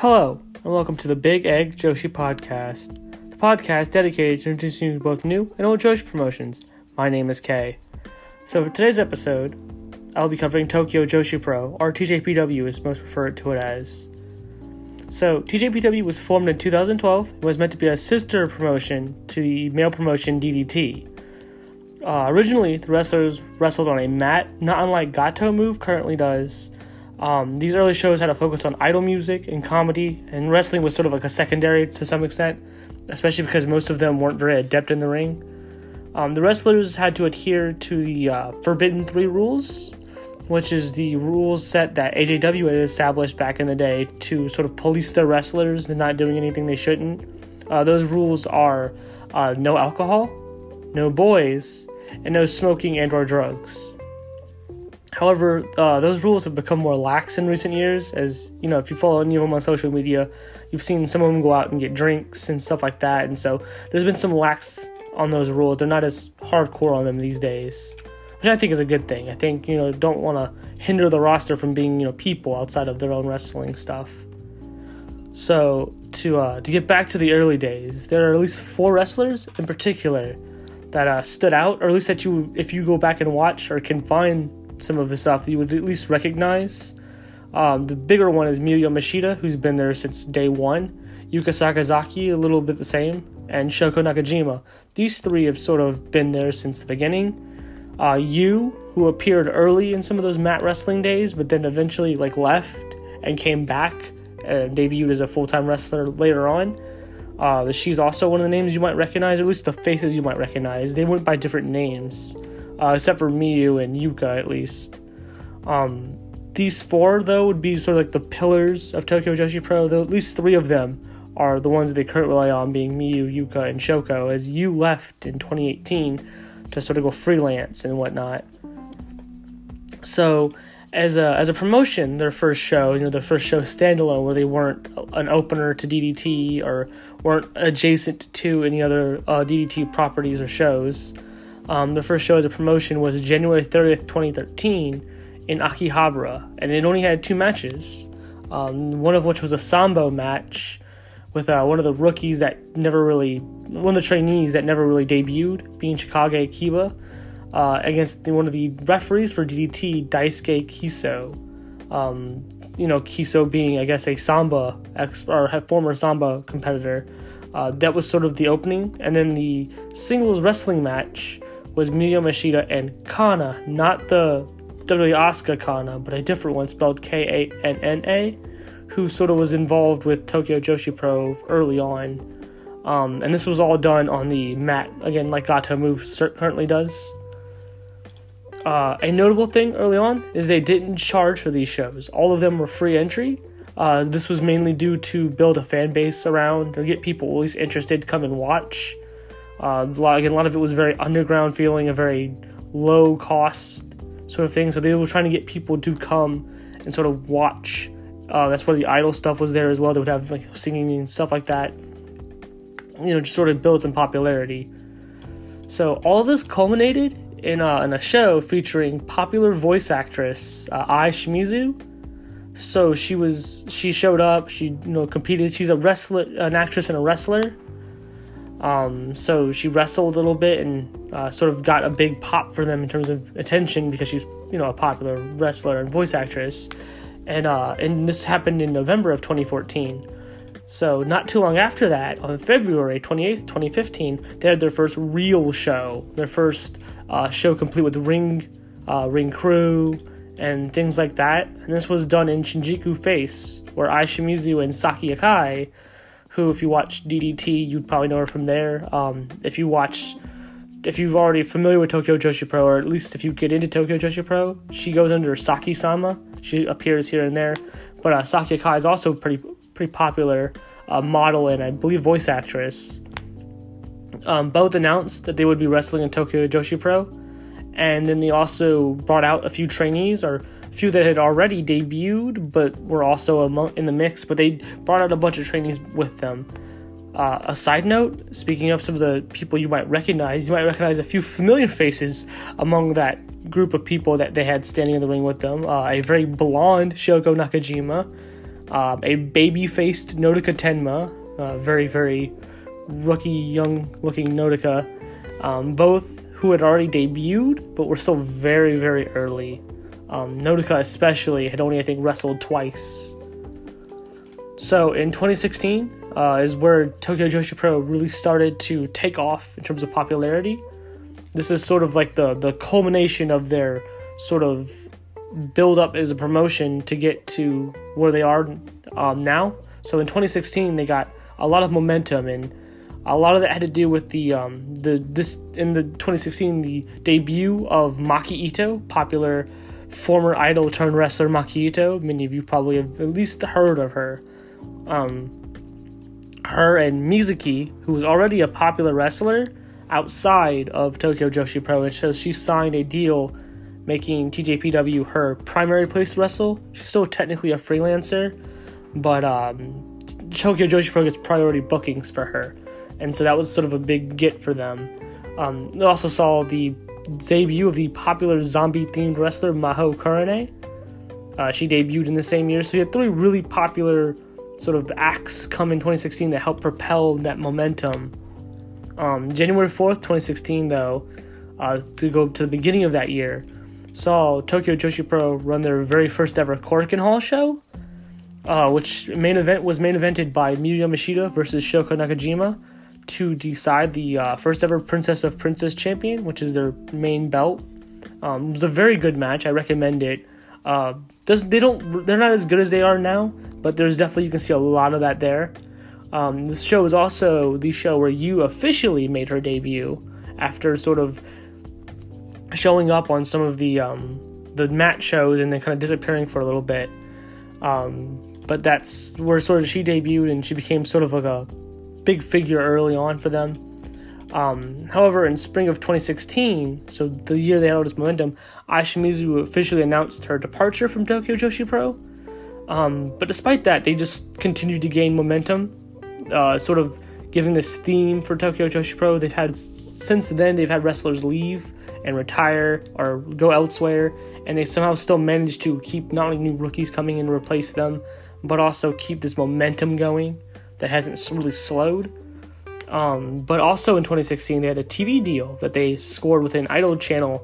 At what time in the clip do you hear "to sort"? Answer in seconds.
44.20-44.64, 126.72-126.98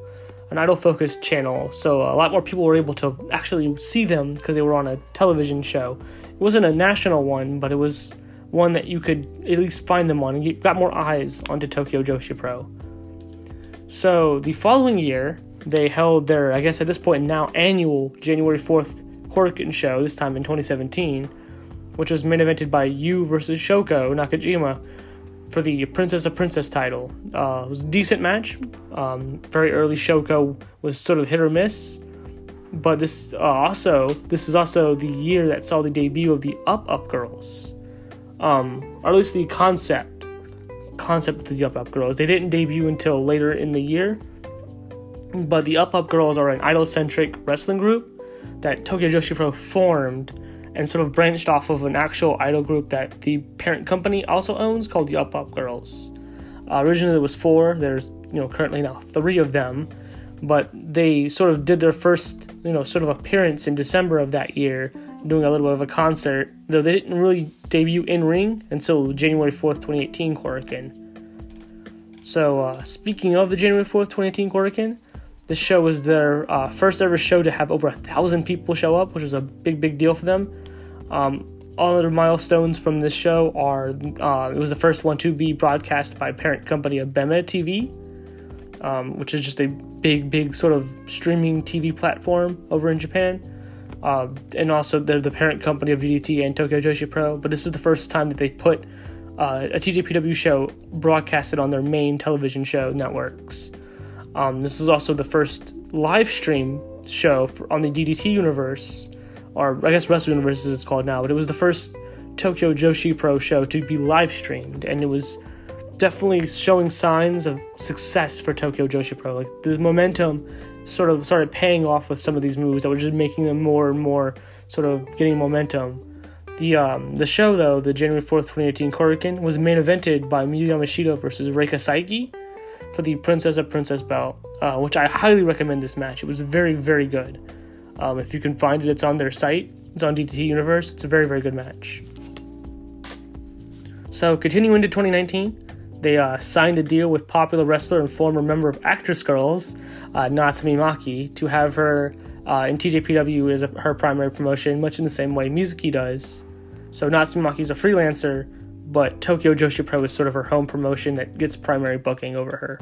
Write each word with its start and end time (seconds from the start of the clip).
an 0.51 0.59
Idol 0.59 0.75
focused 0.75 1.23
channel. 1.23 1.71
So 1.73 2.03
a 2.03 2.17
lot 2.17 2.33
more 2.33 2.43
people 2.43 2.65
were 2.65 2.77
able 2.77 2.95
to 2.95 3.29
actually 3.33 3.75
see 3.77 4.05
them 4.05 4.35
because 4.35 4.57
they 4.57 4.63
were 4.63 4.75
on 4.75 4.89
a 4.89 4.97
television 5.13 5.63
show. 5.63 5.99
It 6.25 6.41
wasn't 6.41 6.67
a 6.67 6.73
national 6.73 7.23
one, 7.23 7.61
but 7.61 7.71
it 7.71 7.77
was 7.77 8.17
one 8.51 8.73
that 8.73 8.87
you 8.87 9.01
could 9.01 9.27
at 9.49 9.59
least 9.59 9.87
find 9.87 10.11
them 10.11 10.23
on 10.23 10.35
and 10.35 10.45
get, 10.45 10.63
got 10.63 10.77
more 10.77 10.93
eyes 10.93 11.43
onto 11.49 11.67
Tokyo 11.67 12.03
Joshi 12.03 12.37
Pro. 12.37 12.69
So 13.87 14.41
the 14.41 14.53
following 14.53 14.99
year, 14.99 15.41
they 15.65 15.89
held 15.89 16.27
their, 16.27 16.53
I 16.53 16.61
guess 16.61 16.81
at 16.81 16.87
this 16.87 16.99
point 16.99 17.25
now, 17.25 17.47
annual 17.55 18.15
January 18.21 18.59
4th 18.59 19.03
Korakuen 19.29 19.73
show, 19.73 20.03
this 20.03 20.17
time 20.17 20.37
in 20.37 20.43
2017, 20.43 21.29
which 21.97 22.11
was 22.11 22.25
main 22.25 22.41
evented 22.41 22.71
by 22.71 22.85
Yu 22.85 23.25
versus 23.25 23.59
Shoko 23.59 24.15
Nakajima 24.15 24.85
for 25.51 25.63
the 25.63 25.85
Princess 25.87 26.27
of 26.27 26.35
Princess 26.35 26.69
title. 26.69 27.11
Uh, 27.35 27.65
it 27.67 27.69
was 27.69 27.83
a 27.83 27.87
decent 27.87 28.21
match. 28.21 28.59
Um, 28.93 29.39
very 29.51 29.73
early 29.73 29.97
Shoko 29.97 30.61
was 30.83 30.99
sort 30.99 31.19
of 31.19 31.29
hit 31.29 31.41
or 31.41 31.51
miss, 31.51 32.01
but 32.73 32.99
this 32.99 33.33
uh, 33.33 33.39
also 33.39 34.09
this 34.29 34.49
is 34.49 34.55
also 34.55 34.95
the 34.95 35.09
year 35.09 35.49
that 35.49 35.65
saw 35.65 35.83
the 35.83 35.91
debut 35.91 36.33
of 36.33 36.41
the 36.41 36.57
Up 36.67 36.89
Up 36.89 37.09
Girls, 37.09 37.75
um, 38.41 39.01
or 39.03 39.11
at 39.11 39.17
least 39.17 39.35
the 39.35 39.47
concept 39.47 40.25
concept 40.97 41.51
of 41.51 41.57
the 41.57 41.65
Up 41.65 41.77
Up 41.77 41.91
Girls. 41.91 42.17
They 42.17 42.27
didn't 42.27 42.51
debut 42.51 42.89
until 42.89 43.25
later 43.25 43.53
in 43.53 43.73
the 43.73 43.81
year, 43.81 44.19
but 45.33 45.65
the 45.65 45.77
Up 45.77 45.95
Up 45.95 46.09
Girls 46.09 46.39
are 46.39 46.51
an 46.51 46.61
idol 46.61 46.87
centric 46.87 47.37
wrestling 47.47 47.79
group 47.79 48.13
that 48.61 48.85
Tokyo 48.85 49.09
Joshi 49.09 49.37
Pro 49.37 49.53
formed 49.53 50.41
and 50.77 50.89
sort 50.89 51.05
of 51.05 51.13
branched 51.13 51.49
off 51.49 51.71
of 51.71 51.85
an 51.85 51.97
actual 51.97 52.37
idol 52.39 52.63
group 52.63 52.91
that 52.91 53.23
the 53.23 53.39
parent 53.59 53.87
company 53.87 54.25
also 54.27 54.57
owns 54.57 54.87
called 54.87 55.09
the 55.09 55.17
Up 55.17 55.35
Up 55.35 55.51
Girls. 55.55 56.13
Uh, 56.71 56.83
originally 56.85 57.13
there 57.13 57.21
was 57.21 57.35
four. 57.35 57.75
There's 57.75 58.11
you 58.33 58.41
know 58.41 58.49
currently 58.49 58.83
now 58.83 58.95
three 58.95 59.39
of 59.39 59.53
them, 59.53 59.89
but 60.43 60.71
they 60.73 61.29
sort 61.29 61.51
of 61.51 61.65
did 61.65 61.81
their 61.81 61.93
first 61.93 62.51
you 62.63 62.73
know 62.73 62.83
sort 62.83 63.03
of 63.03 63.09
appearance 63.09 63.67
in 63.67 63.75
December 63.75 64.19
of 64.19 64.33
that 64.33 64.57
year, 64.57 64.93
doing 65.27 65.45
a 65.45 65.51
little 65.51 65.67
bit 65.67 65.73
of 65.73 65.81
a 65.81 65.87
concert. 65.87 66.53
Though 66.69 66.83
they 66.83 66.93
didn't 66.93 67.15
really 67.17 67.51
debut 67.69 68.03
in 68.03 68.25
ring 68.25 68.63
until 68.71 69.13
January 69.13 69.51
fourth, 69.51 69.79
2018 69.79 70.37
Korakuen. 70.37 71.03
So 72.27 72.61
uh, 72.61 72.83
speaking 72.83 73.37
of 73.37 73.51
the 73.51 73.57
January 73.57 73.85
fourth, 73.85 74.09
2018 74.09 74.51
Korakuen, 74.51 74.99
this 75.47 75.59
show 75.59 75.81
was 75.81 76.03
their 76.03 76.51
uh, 76.51 76.69
first 76.69 77.01
ever 77.01 77.17
show 77.17 77.43
to 77.43 77.51
have 77.51 77.71
over 77.71 77.89
a 77.89 77.93
thousand 77.93 78.45
people 78.45 78.75
show 78.75 78.97
up, 78.97 79.15
which 79.15 79.23
was 79.23 79.35
a 79.35 79.41
big, 79.41 79.81
big 79.81 79.97
deal 79.99 80.15
for 80.15 80.25
them. 80.25 80.53
Um, 81.11 81.53
all 81.79 81.97
other 81.97 82.11
milestones 82.11 82.79
from 82.79 83.01
this 83.01 83.13
show 83.13 83.53
are 83.55 83.91
uh, 84.21 84.51
it 84.51 84.59
was 84.59 84.71
the 84.71 84.77
first 84.77 85.05
one 85.05 85.19
to 85.19 85.33
be 85.33 85.53
broadcast 85.53 86.19
by 86.19 86.33
parent 86.33 86.67
company 86.67 86.99
Abema 86.99 87.43
TV, 87.43 87.91
um, 88.83 89.19
which 89.19 89.35
is 89.35 89.41
just 89.41 89.61
a 89.61 89.69
big, 89.69 90.31
big 90.31 90.55
sort 90.55 90.73
of 90.73 90.89
streaming 91.07 91.63
TV 91.63 91.95
platform 91.97 92.67
over 92.71 92.91
in 92.91 92.99
Japan. 92.99 93.53
Uh, 94.03 94.29
and 94.57 94.71
also, 94.71 94.99
they're 94.99 95.21
the 95.21 95.31
parent 95.31 95.63
company 95.63 95.93
of 95.93 96.01
DDT 96.01 96.45
and 96.45 96.57
Tokyo 96.57 96.81
Joshi 96.81 97.09
Pro. 97.11 97.37
But 97.37 97.51
this 97.51 97.65
was 97.65 97.73
the 97.73 97.79
first 97.79 98.11
time 98.11 98.29
that 98.29 98.39
they 98.39 98.51
put 98.51 98.85
uh, 99.39 99.69
a 99.73 99.79
TJPW 99.79 100.35
show 100.35 100.69
broadcasted 100.93 101.59
on 101.59 101.71
their 101.71 101.83
main 101.83 102.19
television 102.19 102.65
show 102.65 102.93
networks. 102.93 103.71
Um, 104.37 104.63
this 104.63 104.81
is 104.81 104.89
also 104.91 105.15
the 105.15 105.25
first 105.25 105.75
live 105.93 106.29
stream 106.29 106.81
show 107.07 107.47
for, 107.47 107.73
on 107.73 107.81
the 107.81 107.91
DDT 107.91 108.31
universe, 108.31 109.11
or 109.55 109.85
I 109.85 109.91
guess 109.91 110.11
Wrestle 110.11 110.35
Universe 110.35 110.67
as 110.67 110.75
it's 110.75 110.85
called 110.85 111.07
now, 111.07 111.23
but 111.23 111.31
it 111.31 111.35
was 111.35 111.47
the 111.47 111.55
first 111.55 111.97
Tokyo 112.37 112.75
Joshi 112.75 113.17
Pro 113.17 113.39
show 113.39 113.65
to 113.65 113.85
be 113.87 113.97
live 113.97 114.31
streamed, 114.31 114.85
and 114.85 115.03
it 115.03 115.07
was 115.07 115.39
definitely 115.97 116.47
showing 116.47 116.91
signs 116.91 117.47
of 117.47 117.59
success 117.79 118.39
for 118.39 118.53
Tokyo 118.53 118.87
Joshi 118.87 119.17
Pro. 119.17 119.35
Like 119.35 119.49
the 119.63 119.79
momentum 119.79 120.47
sort 120.85 121.09
of 121.09 121.25
started 121.25 121.51
paying 121.51 121.87
off 121.87 122.11
with 122.11 122.21
some 122.21 122.37
of 122.37 122.43
these 122.43 122.59
moves 122.59 122.83
that 122.83 122.91
were 122.91 122.97
just 122.97 123.15
making 123.15 123.45
them 123.45 123.63
more 123.63 123.89
and 123.89 123.99
more 123.99 124.35
sort 124.69 124.87
of 124.87 125.07
getting 125.17 125.39
momentum. 125.39 126.03
The 126.59 126.77
um, 126.77 127.17
the 127.17 127.25
show 127.25 127.57
though, 127.57 127.81
the 127.81 127.95
January 127.95 128.21
fourth, 128.21 128.49
twenty 128.49 128.69
eighteen 128.69 128.93
Korakuen, 128.93 129.41
was 129.41 129.57
main 129.57 129.79
evented 129.79 130.29
by 130.29 130.45
Miyu 130.45 130.69
Yamashita 130.69 131.19
versus 131.19 131.49
Reika 131.49 131.77
Saiki 131.77 132.35
for 132.97 133.03
the 133.03 133.15
Princess 133.17 133.59
of 133.59 133.69
Princess 133.69 134.03
belt, 134.03 134.39
uh, 134.63 134.79
which 134.79 134.97
I 134.97 135.07
highly 135.07 135.43
recommend 135.43 135.83
this 135.83 135.99
match. 135.99 136.23
It 136.23 136.27
was 136.27 136.41
very, 136.41 136.75
very 136.75 137.07
good. 137.07 137.39
Um, 137.99 138.19
if 138.19 138.33
you 138.33 138.41
can 138.41 138.57
find 138.57 138.83
it, 138.83 138.89
it's 138.89 139.05
on 139.05 139.19
their 139.19 139.31
site. 139.31 139.71
It's 139.95 140.03
on 140.03 140.17
DDT 140.17 140.35
Universe. 140.35 140.95
It's 140.95 141.05
a 141.05 141.09
very, 141.09 141.29
very 141.29 141.43
good 141.43 141.55
match. 141.55 142.03
So, 144.11 144.37
continuing 144.37 144.77
into 144.77 144.89
2019, 144.89 146.01
they 146.01 146.17
uh, 146.17 146.39
signed 146.39 146.79
a 146.79 146.83
deal 146.83 147.09
with 147.09 147.29
popular 147.29 147.65
wrestler 147.65 148.01
and 148.01 148.11
former 148.11 148.41
member 148.41 148.71
of 148.71 148.79
Actress 148.83 149.23
Girls, 149.23 149.77
uh, 150.15 150.25
Natsumi 150.25 150.77
Maki, 150.77 151.35
to 151.35 151.47
have 151.49 151.75
her 151.75 152.15
uh, 152.47 152.67
in 152.69 152.79
TJPW 152.79 153.53
as 153.53 153.63
a, 153.63 153.67
her 153.67 153.93
primary 153.93 154.31
promotion, 154.31 154.81
much 154.81 154.99
in 154.99 155.05
the 155.05 155.11
same 155.11 155.35
way 155.35 155.51
Mizuki 155.51 155.93
does. 155.93 156.45
So, 156.91 157.11
Natsumi 157.11 157.43
Maki 157.43 157.61
is 157.61 157.71
a 157.71 157.75
freelancer, 157.75 158.49
but 158.87 159.21
Tokyo 159.21 159.55
Joshi 159.55 159.85
Pro 159.85 160.03
is 160.05 160.13
sort 160.13 160.29
of 160.29 160.35
her 160.35 160.43
home 160.43 160.67
promotion 160.67 161.15
that 161.17 161.39
gets 161.39 161.57
primary 161.57 161.99
booking 161.99 162.37
over 162.37 162.57
her. 162.57 162.81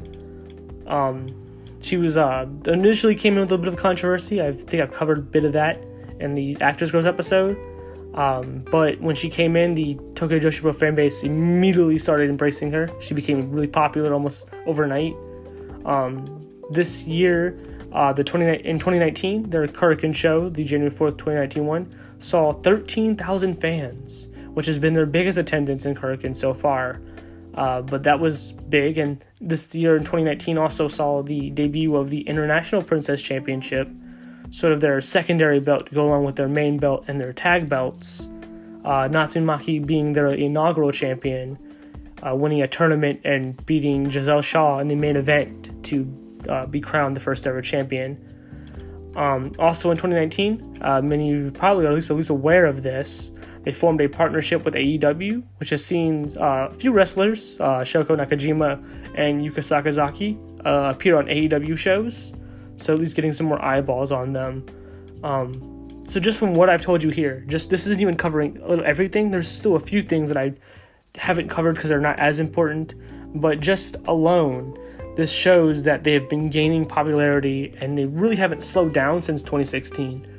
Um, 0.87 1.33
she 1.81 1.97
was 1.97 2.17
uh, 2.17 2.47
initially 2.67 3.15
came 3.15 3.33
in 3.33 3.41
with 3.41 3.51
a 3.51 3.53
little 3.53 3.65
bit 3.65 3.73
of 3.73 3.79
controversy. 3.79 4.41
I 4.41 4.51
think 4.51 4.81
I've 4.81 4.93
covered 4.93 5.19
a 5.19 5.21
bit 5.21 5.45
of 5.45 5.53
that 5.53 5.83
in 6.19 6.33
the 6.33 6.57
Actress 6.61 6.91
Girls 6.91 7.05
episode. 7.05 7.57
Um, 8.15 8.63
but 8.71 8.99
when 9.01 9.15
she 9.15 9.29
came 9.29 9.55
in, 9.55 9.75
the 9.75 9.99
Tokyo 10.15 10.39
Joshi 10.39 10.61
Pro 10.61 10.71
fan 10.71 10.95
base 10.95 11.23
immediately 11.23 11.97
started 11.97 12.29
embracing 12.29 12.71
her. 12.71 12.89
She 13.01 13.13
became 13.13 13.51
really 13.51 13.67
popular 13.67 14.13
almost 14.13 14.49
overnight. 14.65 15.15
Um, 15.85 16.41
this 16.71 17.05
year, 17.05 17.59
uh, 17.91 18.13
the 18.13 18.23
20, 18.23 18.65
in 18.65 18.79
2019, 18.79 19.49
their 19.49 19.67
Korakuen 19.67 20.15
show, 20.15 20.49
the 20.49 20.63
January 20.63 20.93
4th, 20.93 21.17
2019 21.17 21.65
one, 21.65 21.89
saw 22.19 22.53
13,000 22.53 23.55
fans, 23.59 24.29
which 24.55 24.65
has 24.65 24.79
been 24.79 24.93
their 24.93 25.05
biggest 25.05 25.37
attendance 25.37 25.85
in 25.85 25.93
Korakuen 25.93 26.35
so 26.35 26.53
far. 26.53 26.99
Uh, 27.53 27.81
but 27.81 28.03
that 28.03 28.19
was 28.19 28.51
big, 28.51 28.97
and 28.97 29.23
this 29.39 29.73
year 29.75 29.95
in 29.95 30.01
2019 30.01 30.57
also 30.57 30.87
saw 30.87 31.21
the 31.21 31.49
debut 31.51 31.95
of 31.95 32.09
the 32.09 32.21
International 32.21 32.81
Princess 32.81 33.21
Championship, 33.21 33.87
sort 34.49 34.73
of 34.73 34.81
their 34.81 34.99
secondary 34.99 35.59
belt 35.59 35.87
to 35.87 35.95
go 35.95 36.05
along 36.05 36.25
with 36.25 36.35
their 36.35 36.49
main 36.49 36.77
belt 36.77 37.05
and 37.07 37.19
their 37.19 37.31
tag 37.31 37.69
belts. 37.69 38.29
Uh, 38.83 39.07
Natsumaki 39.07 39.85
being 39.85 40.13
their 40.13 40.27
inaugural 40.27 40.91
champion, 40.91 41.57
uh, 42.25 42.35
winning 42.35 42.61
a 42.61 42.67
tournament 42.67 43.21
and 43.23 43.63
beating 43.65 44.09
Giselle 44.09 44.41
Shaw 44.41 44.79
in 44.79 44.87
the 44.87 44.95
main 44.95 45.15
event 45.15 45.83
to 45.85 46.05
uh, 46.49 46.65
be 46.65 46.81
crowned 46.81 47.15
the 47.15 47.21
first 47.21 47.47
ever 47.47 47.61
champion. 47.61 48.17
Um, 49.15 49.53
also 49.57 49.91
in 49.91 49.97
2019, 49.97 50.79
uh, 50.81 51.01
many 51.01 51.31
of 51.31 51.37
you 51.45 51.51
probably 51.51 51.85
are 51.85 51.89
at 51.89 51.95
least, 51.95 52.11
at 52.11 52.17
least 52.17 52.29
aware 52.29 52.65
of 52.65 52.83
this. 52.83 53.31
They 53.65 53.71
formed 53.71 53.99
a 53.99 54.07
partnership 54.07 54.63
with 54.63 54.75
AEW, 54.75 55.43
which 55.57 55.71
has 55.71 55.83
seen 55.83 56.31
uh, 56.37 56.69
a 56.69 56.73
few 56.75 56.91
wrestlers, 56.91 57.59
uh, 57.59 57.79
Shoko 57.79 58.15
Nakajima 58.15 58.73
and 59.15 59.41
Yuka 59.41 59.57
Sakazaki, 59.57 60.37
uh, 60.63 60.91
appear 60.93 61.17
on 61.17 61.25
AEW 61.25 61.75
shows. 61.75 62.35
So 62.77 62.93
at 62.93 62.99
least 62.99 63.15
getting 63.15 63.33
some 63.33 63.47
more 63.47 63.63
eyeballs 63.63 64.11
on 64.11 64.33
them. 64.33 64.65
Um, 65.23 66.03
so 66.05 66.19
just 66.19 66.37
from 66.37 66.53
what 66.53 66.69
I've 66.69 66.83
told 66.83 67.01
you 67.01 67.09
here, 67.09 67.43
just 67.47 67.71
this 67.71 67.87
isn't 67.87 67.99
even 68.01 68.15
covering 68.15 68.61
everything. 68.85 69.31
There's 69.31 69.47
still 69.47 69.75
a 69.75 69.79
few 69.79 70.03
things 70.03 70.29
that 70.29 70.37
I 70.37 70.53
haven't 71.15 71.49
covered 71.49 71.75
because 71.75 71.89
they're 71.89 71.99
not 71.99 72.19
as 72.19 72.39
important. 72.39 72.93
But 73.33 73.61
just 73.61 73.95
alone, 74.05 74.77
this 75.15 75.31
shows 75.31 75.81
that 75.83 76.03
they 76.03 76.13
have 76.13 76.29
been 76.29 76.49
gaining 76.51 76.85
popularity 76.85 77.73
and 77.81 77.97
they 77.97 78.05
really 78.05 78.35
haven't 78.35 78.63
slowed 78.63 78.93
down 78.93 79.23
since 79.23 79.41
2016. 79.41 80.34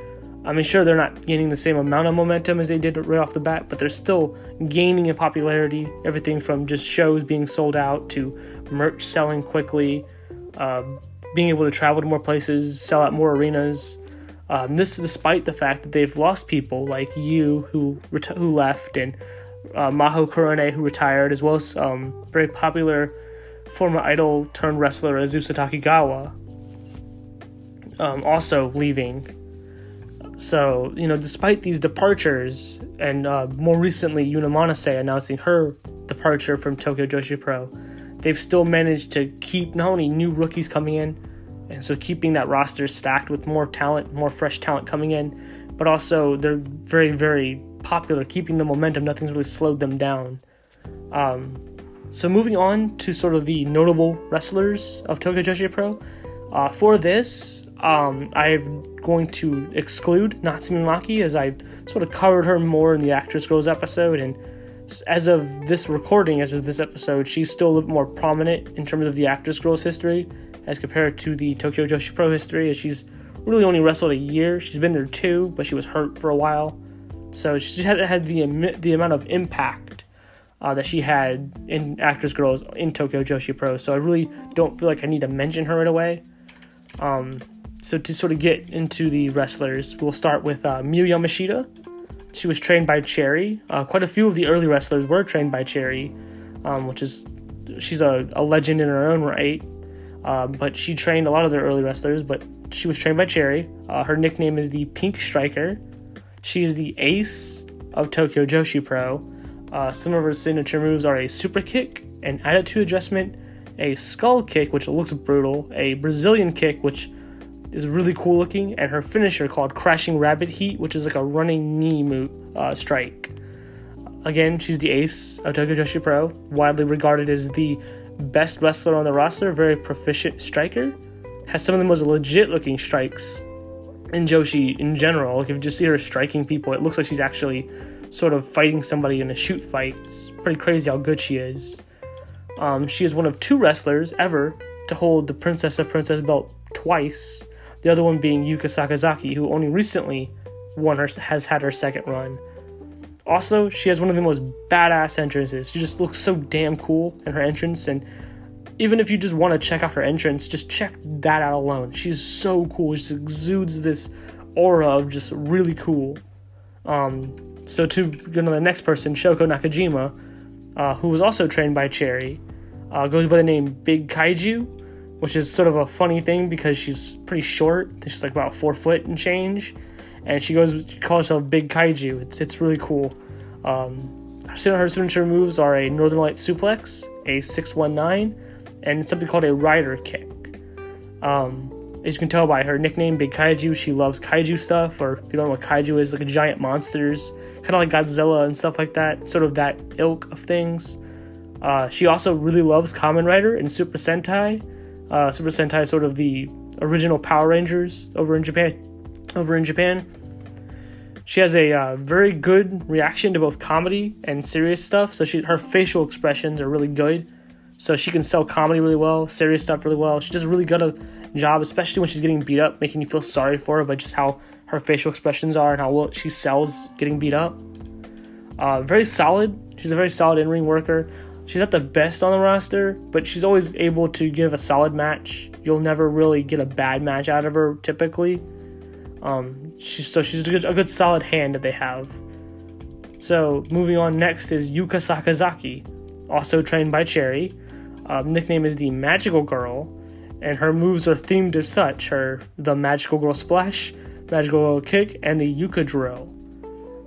I 0.46 0.52
mean, 0.52 0.62
sure, 0.64 0.84
they're 0.84 0.96
not 0.96 1.26
gaining 1.26 1.48
the 1.48 1.56
same 1.56 1.76
amount 1.76 2.06
of 2.06 2.14
momentum 2.14 2.60
as 2.60 2.68
they 2.68 2.78
did 2.78 2.96
right 2.96 3.18
off 3.18 3.32
the 3.32 3.40
bat, 3.40 3.68
but 3.68 3.80
they're 3.80 3.88
still 3.88 4.36
gaining 4.68 5.06
in 5.06 5.16
popularity. 5.16 5.88
Everything 6.04 6.38
from 6.38 6.66
just 6.66 6.86
shows 6.86 7.24
being 7.24 7.48
sold 7.48 7.74
out 7.74 8.08
to 8.10 8.38
merch 8.70 9.04
selling 9.04 9.42
quickly, 9.42 10.04
uh, 10.56 10.84
being 11.34 11.48
able 11.48 11.64
to 11.64 11.70
travel 11.72 12.00
to 12.00 12.06
more 12.06 12.20
places, 12.20 12.80
sell 12.80 13.02
out 13.02 13.12
more 13.12 13.32
arenas. 13.32 13.98
Um, 14.48 14.76
this 14.76 14.96
despite 14.96 15.44
the 15.44 15.52
fact 15.52 15.82
that 15.82 15.90
they've 15.90 16.16
lost 16.16 16.46
people 16.46 16.86
like 16.86 17.10
Yu 17.16 17.68
who 17.72 18.00
who 18.12 18.54
left 18.54 18.96
and 18.96 19.16
uh, 19.74 19.90
Maho 19.90 20.30
Kurone 20.30 20.70
who 20.70 20.80
retired, 20.80 21.32
as 21.32 21.42
well 21.42 21.56
as 21.56 21.76
um, 21.76 22.24
very 22.30 22.46
popular 22.46 23.12
former 23.72 23.98
idol 23.98 24.46
turned 24.54 24.78
wrestler 24.78 25.20
Azusa 25.20 25.52
Takigawa 25.52 26.30
um, 28.00 28.22
also 28.24 28.70
leaving 28.70 29.26
so, 30.36 30.92
you 30.96 31.08
know, 31.08 31.16
despite 31.16 31.62
these 31.62 31.78
departures, 31.78 32.80
and 32.98 33.26
uh, 33.26 33.46
more 33.54 33.78
recently, 33.78 34.30
Yuna 34.30 34.50
Manase 34.50 34.98
announcing 34.98 35.38
her 35.38 35.74
departure 36.06 36.56
from 36.56 36.76
Tokyo 36.76 37.06
Joshi 37.06 37.40
Pro, 37.40 37.66
they've 38.18 38.38
still 38.38 38.64
managed 38.64 39.12
to 39.12 39.28
keep 39.40 39.74
not 39.74 39.88
only 39.88 40.08
new 40.08 40.30
rookies 40.30 40.68
coming 40.68 40.94
in, 40.94 41.16
and 41.70 41.82
so 41.82 41.96
keeping 41.96 42.34
that 42.34 42.48
roster 42.48 42.86
stacked 42.86 43.30
with 43.30 43.46
more 43.46 43.66
talent, 43.66 44.12
more 44.12 44.30
fresh 44.30 44.60
talent 44.60 44.86
coming 44.86 45.12
in, 45.12 45.72
but 45.76 45.86
also 45.86 46.36
they're 46.36 46.56
very, 46.56 47.12
very 47.12 47.62
popular, 47.82 48.24
keeping 48.24 48.58
the 48.58 48.64
momentum. 48.64 49.04
Nothing's 49.04 49.30
really 49.30 49.44
slowed 49.44 49.80
them 49.80 49.96
down. 49.96 50.40
Um, 51.12 51.56
so, 52.10 52.28
moving 52.28 52.56
on 52.56 52.96
to 52.98 53.12
sort 53.12 53.34
of 53.34 53.46
the 53.46 53.64
notable 53.64 54.14
wrestlers 54.30 55.02
of 55.06 55.18
Tokyo 55.18 55.42
Joshi 55.42 55.70
Pro, 55.70 56.00
uh, 56.52 56.68
for 56.68 56.98
this, 56.98 57.65
um, 57.86 58.28
I'm 58.32 58.96
going 58.96 59.28
to 59.28 59.70
exclude 59.72 60.42
Natsumi 60.42 60.84
Maki 60.84 61.22
as 61.22 61.36
I 61.36 61.54
sort 61.86 62.02
of 62.02 62.10
covered 62.10 62.44
her 62.44 62.58
more 62.58 62.94
in 62.94 63.00
the 63.00 63.12
Actress 63.12 63.46
Girls 63.46 63.68
episode, 63.68 64.18
and 64.18 64.36
as 65.06 65.28
of 65.28 65.68
this 65.68 65.88
recording, 65.88 66.40
as 66.40 66.52
of 66.52 66.64
this 66.64 66.80
episode, 66.80 67.28
she's 67.28 67.48
still 67.48 67.68
a 67.68 67.74
little 67.74 67.88
more 67.88 68.04
prominent 68.04 68.76
in 68.76 68.84
terms 68.84 69.06
of 69.06 69.14
the 69.14 69.28
Actress 69.28 69.60
Girls 69.60 69.84
history 69.84 70.28
as 70.66 70.80
compared 70.80 71.16
to 71.18 71.36
the 71.36 71.54
Tokyo 71.54 71.86
Joshi 71.86 72.12
Pro 72.12 72.28
history, 72.28 72.70
as 72.70 72.76
she's 72.76 73.04
really 73.44 73.62
only 73.62 73.78
wrestled 73.78 74.10
a 74.10 74.16
year. 74.16 74.58
She's 74.58 74.80
been 74.80 74.90
there 74.90 75.06
two, 75.06 75.52
but 75.54 75.64
she 75.64 75.76
was 75.76 75.84
hurt 75.84 76.18
for 76.18 76.28
a 76.30 76.36
while, 76.36 76.76
so 77.30 77.56
she 77.56 77.84
had 77.84 78.00
had 78.00 78.26
the 78.26 78.44
the 78.80 78.94
amount 78.94 79.12
of 79.12 79.26
impact 79.26 80.02
uh, 80.60 80.74
that 80.74 80.86
she 80.86 81.02
had 81.02 81.52
in 81.68 82.00
Actress 82.00 82.32
Girls 82.32 82.64
in 82.74 82.90
Tokyo 82.92 83.22
Joshi 83.22 83.56
Pro. 83.56 83.76
So 83.76 83.92
I 83.92 83.96
really 83.96 84.28
don't 84.54 84.76
feel 84.76 84.88
like 84.88 85.04
I 85.04 85.06
need 85.06 85.20
to 85.20 85.28
mention 85.28 85.64
her 85.66 85.78
right 85.78 85.86
away. 85.86 86.24
Um, 86.98 87.40
so 87.80 87.98
to 87.98 88.14
sort 88.14 88.32
of 88.32 88.38
get 88.38 88.70
into 88.70 89.10
the 89.10 89.28
wrestlers, 89.30 89.96
we'll 89.96 90.12
start 90.12 90.42
with 90.42 90.64
uh, 90.64 90.82
Miyu 90.82 91.06
Yamashita. 91.08 91.66
She 92.32 92.46
was 92.46 92.58
trained 92.58 92.86
by 92.86 93.00
Cherry. 93.00 93.60
Uh, 93.70 93.84
quite 93.84 94.02
a 94.02 94.06
few 94.06 94.26
of 94.26 94.34
the 94.34 94.46
early 94.46 94.66
wrestlers 94.66 95.06
were 95.06 95.24
trained 95.24 95.52
by 95.52 95.64
Cherry, 95.64 96.14
um, 96.64 96.86
which 96.86 97.02
is 97.02 97.24
she's 97.78 98.00
a, 98.00 98.28
a, 98.34 98.42
legend 98.42 98.80
in 98.80 98.88
her 98.88 99.10
own 99.10 99.22
right. 99.22 99.62
Uh, 100.24 100.46
but 100.46 100.76
she 100.76 100.94
trained 100.94 101.26
a 101.26 101.30
lot 101.30 101.44
of 101.44 101.50
the 101.50 101.58
early 101.58 101.82
wrestlers, 101.82 102.22
but 102.22 102.42
she 102.70 102.88
was 102.88 102.98
trained 102.98 103.16
by 103.16 103.24
Cherry. 103.24 103.68
Uh, 103.88 104.04
her 104.04 104.16
nickname 104.16 104.58
is 104.58 104.70
the 104.70 104.84
Pink 104.86 105.20
Striker. 105.20 105.80
She 106.42 106.62
is 106.62 106.74
the 106.74 106.94
ace 106.98 107.64
of 107.94 108.10
Tokyo 108.10 108.44
Joshi 108.44 108.84
Pro. 108.84 109.24
Uh, 109.72 109.92
some 109.92 110.12
of 110.14 110.22
her 110.22 110.32
signature 110.32 110.80
moves 110.80 111.04
are 111.04 111.18
a 111.18 111.28
super 111.28 111.60
kick, 111.60 112.04
an 112.22 112.40
attitude 112.44 112.82
adjustment, 112.82 113.36
a 113.78 113.94
skull 113.94 114.42
kick, 114.42 114.72
which 114.72 114.88
looks 114.88 115.12
brutal, 115.12 115.70
a 115.74 115.94
Brazilian 115.94 116.52
kick, 116.52 116.82
which 116.82 117.10
is 117.76 117.86
really 117.86 118.14
cool 118.14 118.38
looking, 118.38 118.76
and 118.78 118.90
her 118.90 119.02
finisher 119.02 119.46
called 119.46 119.74
Crashing 119.74 120.18
Rabbit 120.18 120.48
Heat, 120.48 120.80
which 120.80 120.96
is 120.96 121.04
like 121.04 121.14
a 121.14 121.22
running 121.22 121.78
knee 121.78 122.02
move, 122.02 122.30
uh, 122.56 122.74
strike. 122.74 123.30
Again, 124.24 124.58
she's 124.58 124.78
the 124.78 124.90
ace 124.90 125.38
of 125.40 125.54
Tokyo 125.54 125.74
Joshi 125.76 126.02
Pro, 126.02 126.28
widely 126.50 126.84
regarded 126.84 127.28
as 127.28 127.50
the 127.50 127.78
best 128.18 128.62
wrestler 128.62 128.96
on 128.96 129.04
the 129.04 129.12
roster, 129.12 129.52
very 129.52 129.76
proficient 129.76 130.40
striker. 130.40 130.92
Has 131.46 131.62
some 131.62 131.74
of 131.74 131.78
the 131.78 131.84
most 131.84 132.00
legit 132.00 132.48
looking 132.48 132.78
strikes 132.78 133.40
in 134.12 134.26
Joshi 134.26 134.76
in 134.80 134.96
general. 134.96 135.38
Like 135.38 135.50
if 135.50 135.56
you 135.56 135.60
just 135.60 135.76
see 135.76 135.84
her 135.84 135.98
striking 135.98 136.46
people, 136.46 136.72
it 136.72 136.82
looks 136.82 136.96
like 136.96 137.06
she's 137.06 137.20
actually 137.20 137.68
sort 138.08 138.32
of 138.32 138.48
fighting 138.48 138.82
somebody 138.82 139.20
in 139.20 139.30
a 139.30 139.34
shoot 139.34 139.62
fight. 139.62 139.94
It's 140.02 140.30
pretty 140.42 140.58
crazy 140.58 140.90
how 140.90 140.96
good 140.96 141.20
she 141.20 141.36
is. 141.36 141.82
Um, 142.58 142.86
she 142.88 143.04
is 143.04 143.14
one 143.14 143.26
of 143.26 143.38
two 143.38 143.58
wrestlers 143.58 144.14
ever 144.18 144.56
to 144.88 144.94
hold 144.94 145.26
the 145.26 145.34
Princess 145.34 145.78
of 145.78 145.90
Princess 145.90 146.22
belt 146.22 146.52
twice 146.72 147.46
the 147.86 147.92
other 147.92 148.02
one 148.02 148.18
being 148.18 148.42
Yuka 148.42 148.64
Sakazaki, 148.64 149.32
who 149.32 149.52
only 149.52 149.68
recently 149.68 150.28
won 150.76 150.96
her 150.96 151.06
has 151.20 151.46
had 151.46 151.62
her 151.62 151.70
second 151.70 152.02
run. 152.04 152.36
Also, 153.28 153.68
she 153.68 153.88
has 153.88 154.00
one 154.00 154.10
of 154.10 154.16
the 154.16 154.22
most 154.22 154.42
badass 154.68 155.20
entrances. 155.20 155.70
She 155.70 155.78
just 155.78 156.00
looks 156.00 156.18
so 156.18 156.34
damn 156.34 156.76
cool 156.76 157.16
in 157.24 157.32
her 157.32 157.40
entrance, 157.40 157.86
and 157.86 158.04
even 158.80 158.98
if 158.98 159.08
you 159.08 159.16
just 159.16 159.34
want 159.34 159.52
to 159.52 159.58
check 159.60 159.84
out 159.84 159.92
her 159.92 160.02
entrance, 160.02 160.48
just 160.48 160.68
check 160.68 160.94
that 161.04 161.42
out 161.42 161.52
alone. 161.52 161.92
She's 161.92 162.20
so 162.20 162.66
cool. 162.66 162.96
She 162.96 163.14
exudes 163.14 163.82
this 163.82 164.10
aura 164.56 164.88
of 164.88 165.08
just 165.08 165.30
really 165.30 165.74
cool. 165.74 166.18
Um, 166.86 167.36
so 167.66 167.86
to 167.86 168.10
go 168.10 168.42
to 168.42 168.50
the 168.50 168.60
next 168.60 168.80
person, 168.80 169.14
Shoko 169.14 169.46
Nakajima, 169.46 170.12
uh, 170.76 170.94
who 170.94 171.06
was 171.06 171.20
also 171.20 171.46
trained 171.46 171.76
by 171.76 171.86
Cherry, 171.86 172.40
uh, 172.90 173.06
goes 173.06 173.28
by 173.28 173.36
the 173.36 173.44
name 173.44 173.66
Big 173.66 174.08
Kaiju 174.08 174.85
which 175.20 175.36
is 175.36 175.50
sort 175.50 175.68
of 175.68 175.76
a 175.76 175.86
funny 175.86 176.20
thing 176.20 176.48
because 176.48 176.76
she's 176.76 177.14
pretty 177.26 177.42
short. 177.42 177.90
She's 178.04 178.22
like 178.22 178.32
about 178.32 178.54
four 178.54 178.74
foot 178.74 179.06
and 179.06 179.16
change, 179.16 179.74
and 180.24 180.42
she 180.42 180.54
goes 180.54 180.72
she 180.88 180.98
calls 180.98 181.26
herself 181.26 181.48
Big 181.48 181.68
Kaiju. 181.68 182.22
It's 182.22 182.40
it's 182.40 182.60
really 182.60 182.76
cool. 182.78 183.14
Um, 183.64 184.40
her 184.48 184.88
signature 184.88 185.26
moves 185.26 185.58
are 185.58 185.74
a 185.74 185.90
Northern 185.90 186.18
Light 186.18 186.34
suplex, 186.34 187.04
a 187.26 187.40
619, 187.40 188.34
and 188.84 189.06
something 189.06 189.28
called 189.28 189.44
a 189.44 189.52
rider 189.52 189.96
kick. 189.98 190.28
Um, 191.22 191.72
as 192.04 192.14
you 192.14 192.20
can 192.20 192.28
tell 192.28 192.46
by 192.46 192.62
her 192.62 192.78
nickname, 192.78 193.16
Big 193.16 193.32
Kaiju, 193.32 193.74
she 193.74 193.92
loves 193.92 194.20
kaiju 194.20 194.56
stuff, 194.58 195.00
or 195.00 195.14
if 195.14 195.24
you 195.24 195.32
don't 195.32 195.46
know 195.46 195.50
what 195.50 195.60
kaiju 195.60 195.98
is, 195.98 196.14
like 196.14 196.26
giant 196.28 196.60
monsters, 196.60 197.32
kind 197.62 197.74
of 197.74 197.80
like 197.80 197.90
Godzilla 197.90 198.44
and 198.44 198.56
stuff 198.56 198.78
like 198.78 198.94
that, 198.94 199.28
sort 199.28 199.42
of 199.42 199.54
that 199.56 199.78
ilk 199.98 200.30
of 200.30 200.38
things. 200.38 200.98
Uh, 201.60 201.88
she 201.88 202.06
also 202.06 202.32
really 202.32 202.62
loves 202.62 202.92
Kamen 202.92 203.24
Rider 203.24 203.56
and 203.56 203.70
Super 203.70 203.98
Sentai. 203.98 204.62
Uh, 205.10 205.30
Super 205.30 205.50
Sentai 205.50 205.86
sort 205.86 206.04
of 206.04 206.16
the 206.16 206.48
original 206.80 207.18
Power 207.18 207.48
Rangers 207.48 208.12
over 208.16 208.36
in 208.36 208.42
Japan. 208.42 208.82
Over 209.34 209.56
in 209.56 209.64
Japan, 209.64 210.04
she 211.24 211.40
has 211.40 211.54
a 211.56 211.72
uh, 211.72 211.96
very 211.96 212.32
good 212.32 212.88
reaction 212.88 213.34
to 213.34 213.40
both 213.40 213.58
comedy 213.58 214.16
and 214.24 214.44
serious 214.44 214.84
stuff. 214.84 215.14
So 215.14 215.24
she 215.24 215.42
her 215.42 215.58
facial 215.58 216.04
expressions 216.04 216.60
are 216.60 216.68
really 216.68 216.88
good. 216.88 217.32
So 217.78 217.94
she 217.94 218.10
can 218.10 218.22
sell 218.22 218.44
comedy 218.44 218.80
really 218.80 218.96
well, 218.96 219.26
serious 219.26 219.62
stuff 219.62 219.84
really 219.84 219.96
well. 219.96 220.18
She 220.20 220.32
does 220.32 220.44
a 220.44 220.48
really 220.48 220.64
good 220.64 221.06
job, 221.34 221.60
especially 221.60 222.00
when 222.00 222.08
she's 222.08 222.22
getting 222.22 222.40
beat 222.40 222.58
up, 222.58 222.80
making 222.80 223.02
you 223.02 223.06
feel 223.06 223.20
sorry 223.20 223.58
for 223.58 223.78
her 223.78 223.84
by 223.84 223.96
just 223.96 224.14
how 224.14 224.40
her 224.66 224.80
facial 224.80 225.10
expressions 225.10 225.56
are 225.56 225.72
and 225.72 225.80
how 225.80 225.90
well 225.90 226.10
she 226.10 226.28
sells 226.28 226.88
getting 226.96 227.18
beat 227.18 227.34
up. 227.34 227.60
Uh, 228.58 228.80
very 228.82 229.04
solid. 229.04 229.58
She's 229.78 229.90
a 229.90 229.96
very 229.96 230.08
solid 230.08 230.38
in 230.38 230.48
ring 230.48 230.64
worker. 230.64 231.10
She's 231.46 231.60
not 231.60 231.70
the 231.70 231.80
best 231.80 232.22
on 232.22 232.32
the 232.32 232.38
roster, 232.38 232.94
but 232.94 233.26
she's 233.26 233.44
always 233.44 233.76
able 233.76 234.08
to 234.10 234.28
give 234.28 234.52
a 234.52 234.58
solid 234.58 234.92
match. 234.92 235.50
You'll 235.62 235.80
never 235.80 236.10
really 236.10 236.42
get 236.42 236.58
a 236.58 236.66
bad 236.66 237.02
match 237.02 237.28
out 237.28 237.44
of 237.44 237.54
her 237.54 237.78
typically. 237.82 238.42
Um, 239.22 239.78
she's 239.78 240.08
so 240.08 240.22
she's 240.22 240.46
a 240.46 240.50
good, 240.50 240.64
a 240.64 240.74
good 240.74 240.88
solid 240.88 241.22
hand 241.22 241.54
that 241.54 241.62
they 241.62 241.70
have. 241.70 242.08
So 243.18 243.64
moving 243.70 243.96
on 243.96 244.18
next 244.18 244.52
is 244.52 244.70
Yuka 244.70 245.00
Sakazaki, 245.00 245.84
also 246.30 246.62
trained 246.62 246.92
by 246.92 247.04
Cherry. 247.04 247.54
Um, 248.06 248.32
nickname 248.32 248.64
is 248.64 248.76
the 248.76 248.90
Magical 248.90 249.42
Girl, 249.42 249.92
and 250.42 250.58
her 250.58 250.72
moves 250.72 251.08
are 251.08 251.14
themed 251.14 251.56
as 251.56 251.68
such: 251.68 252.08
her 252.08 252.40
the 252.58 252.74
Magical 252.74 253.18
Girl 253.18 253.34
Splash, 253.34 253.94
Magical 254.30 254.60
Girl 254.60 254.80
Kick, 254.80 255.18
and 255.22 255.40
the 255.40 255.52
Yuka 255.52 255.86
Drill. 255.86 256.32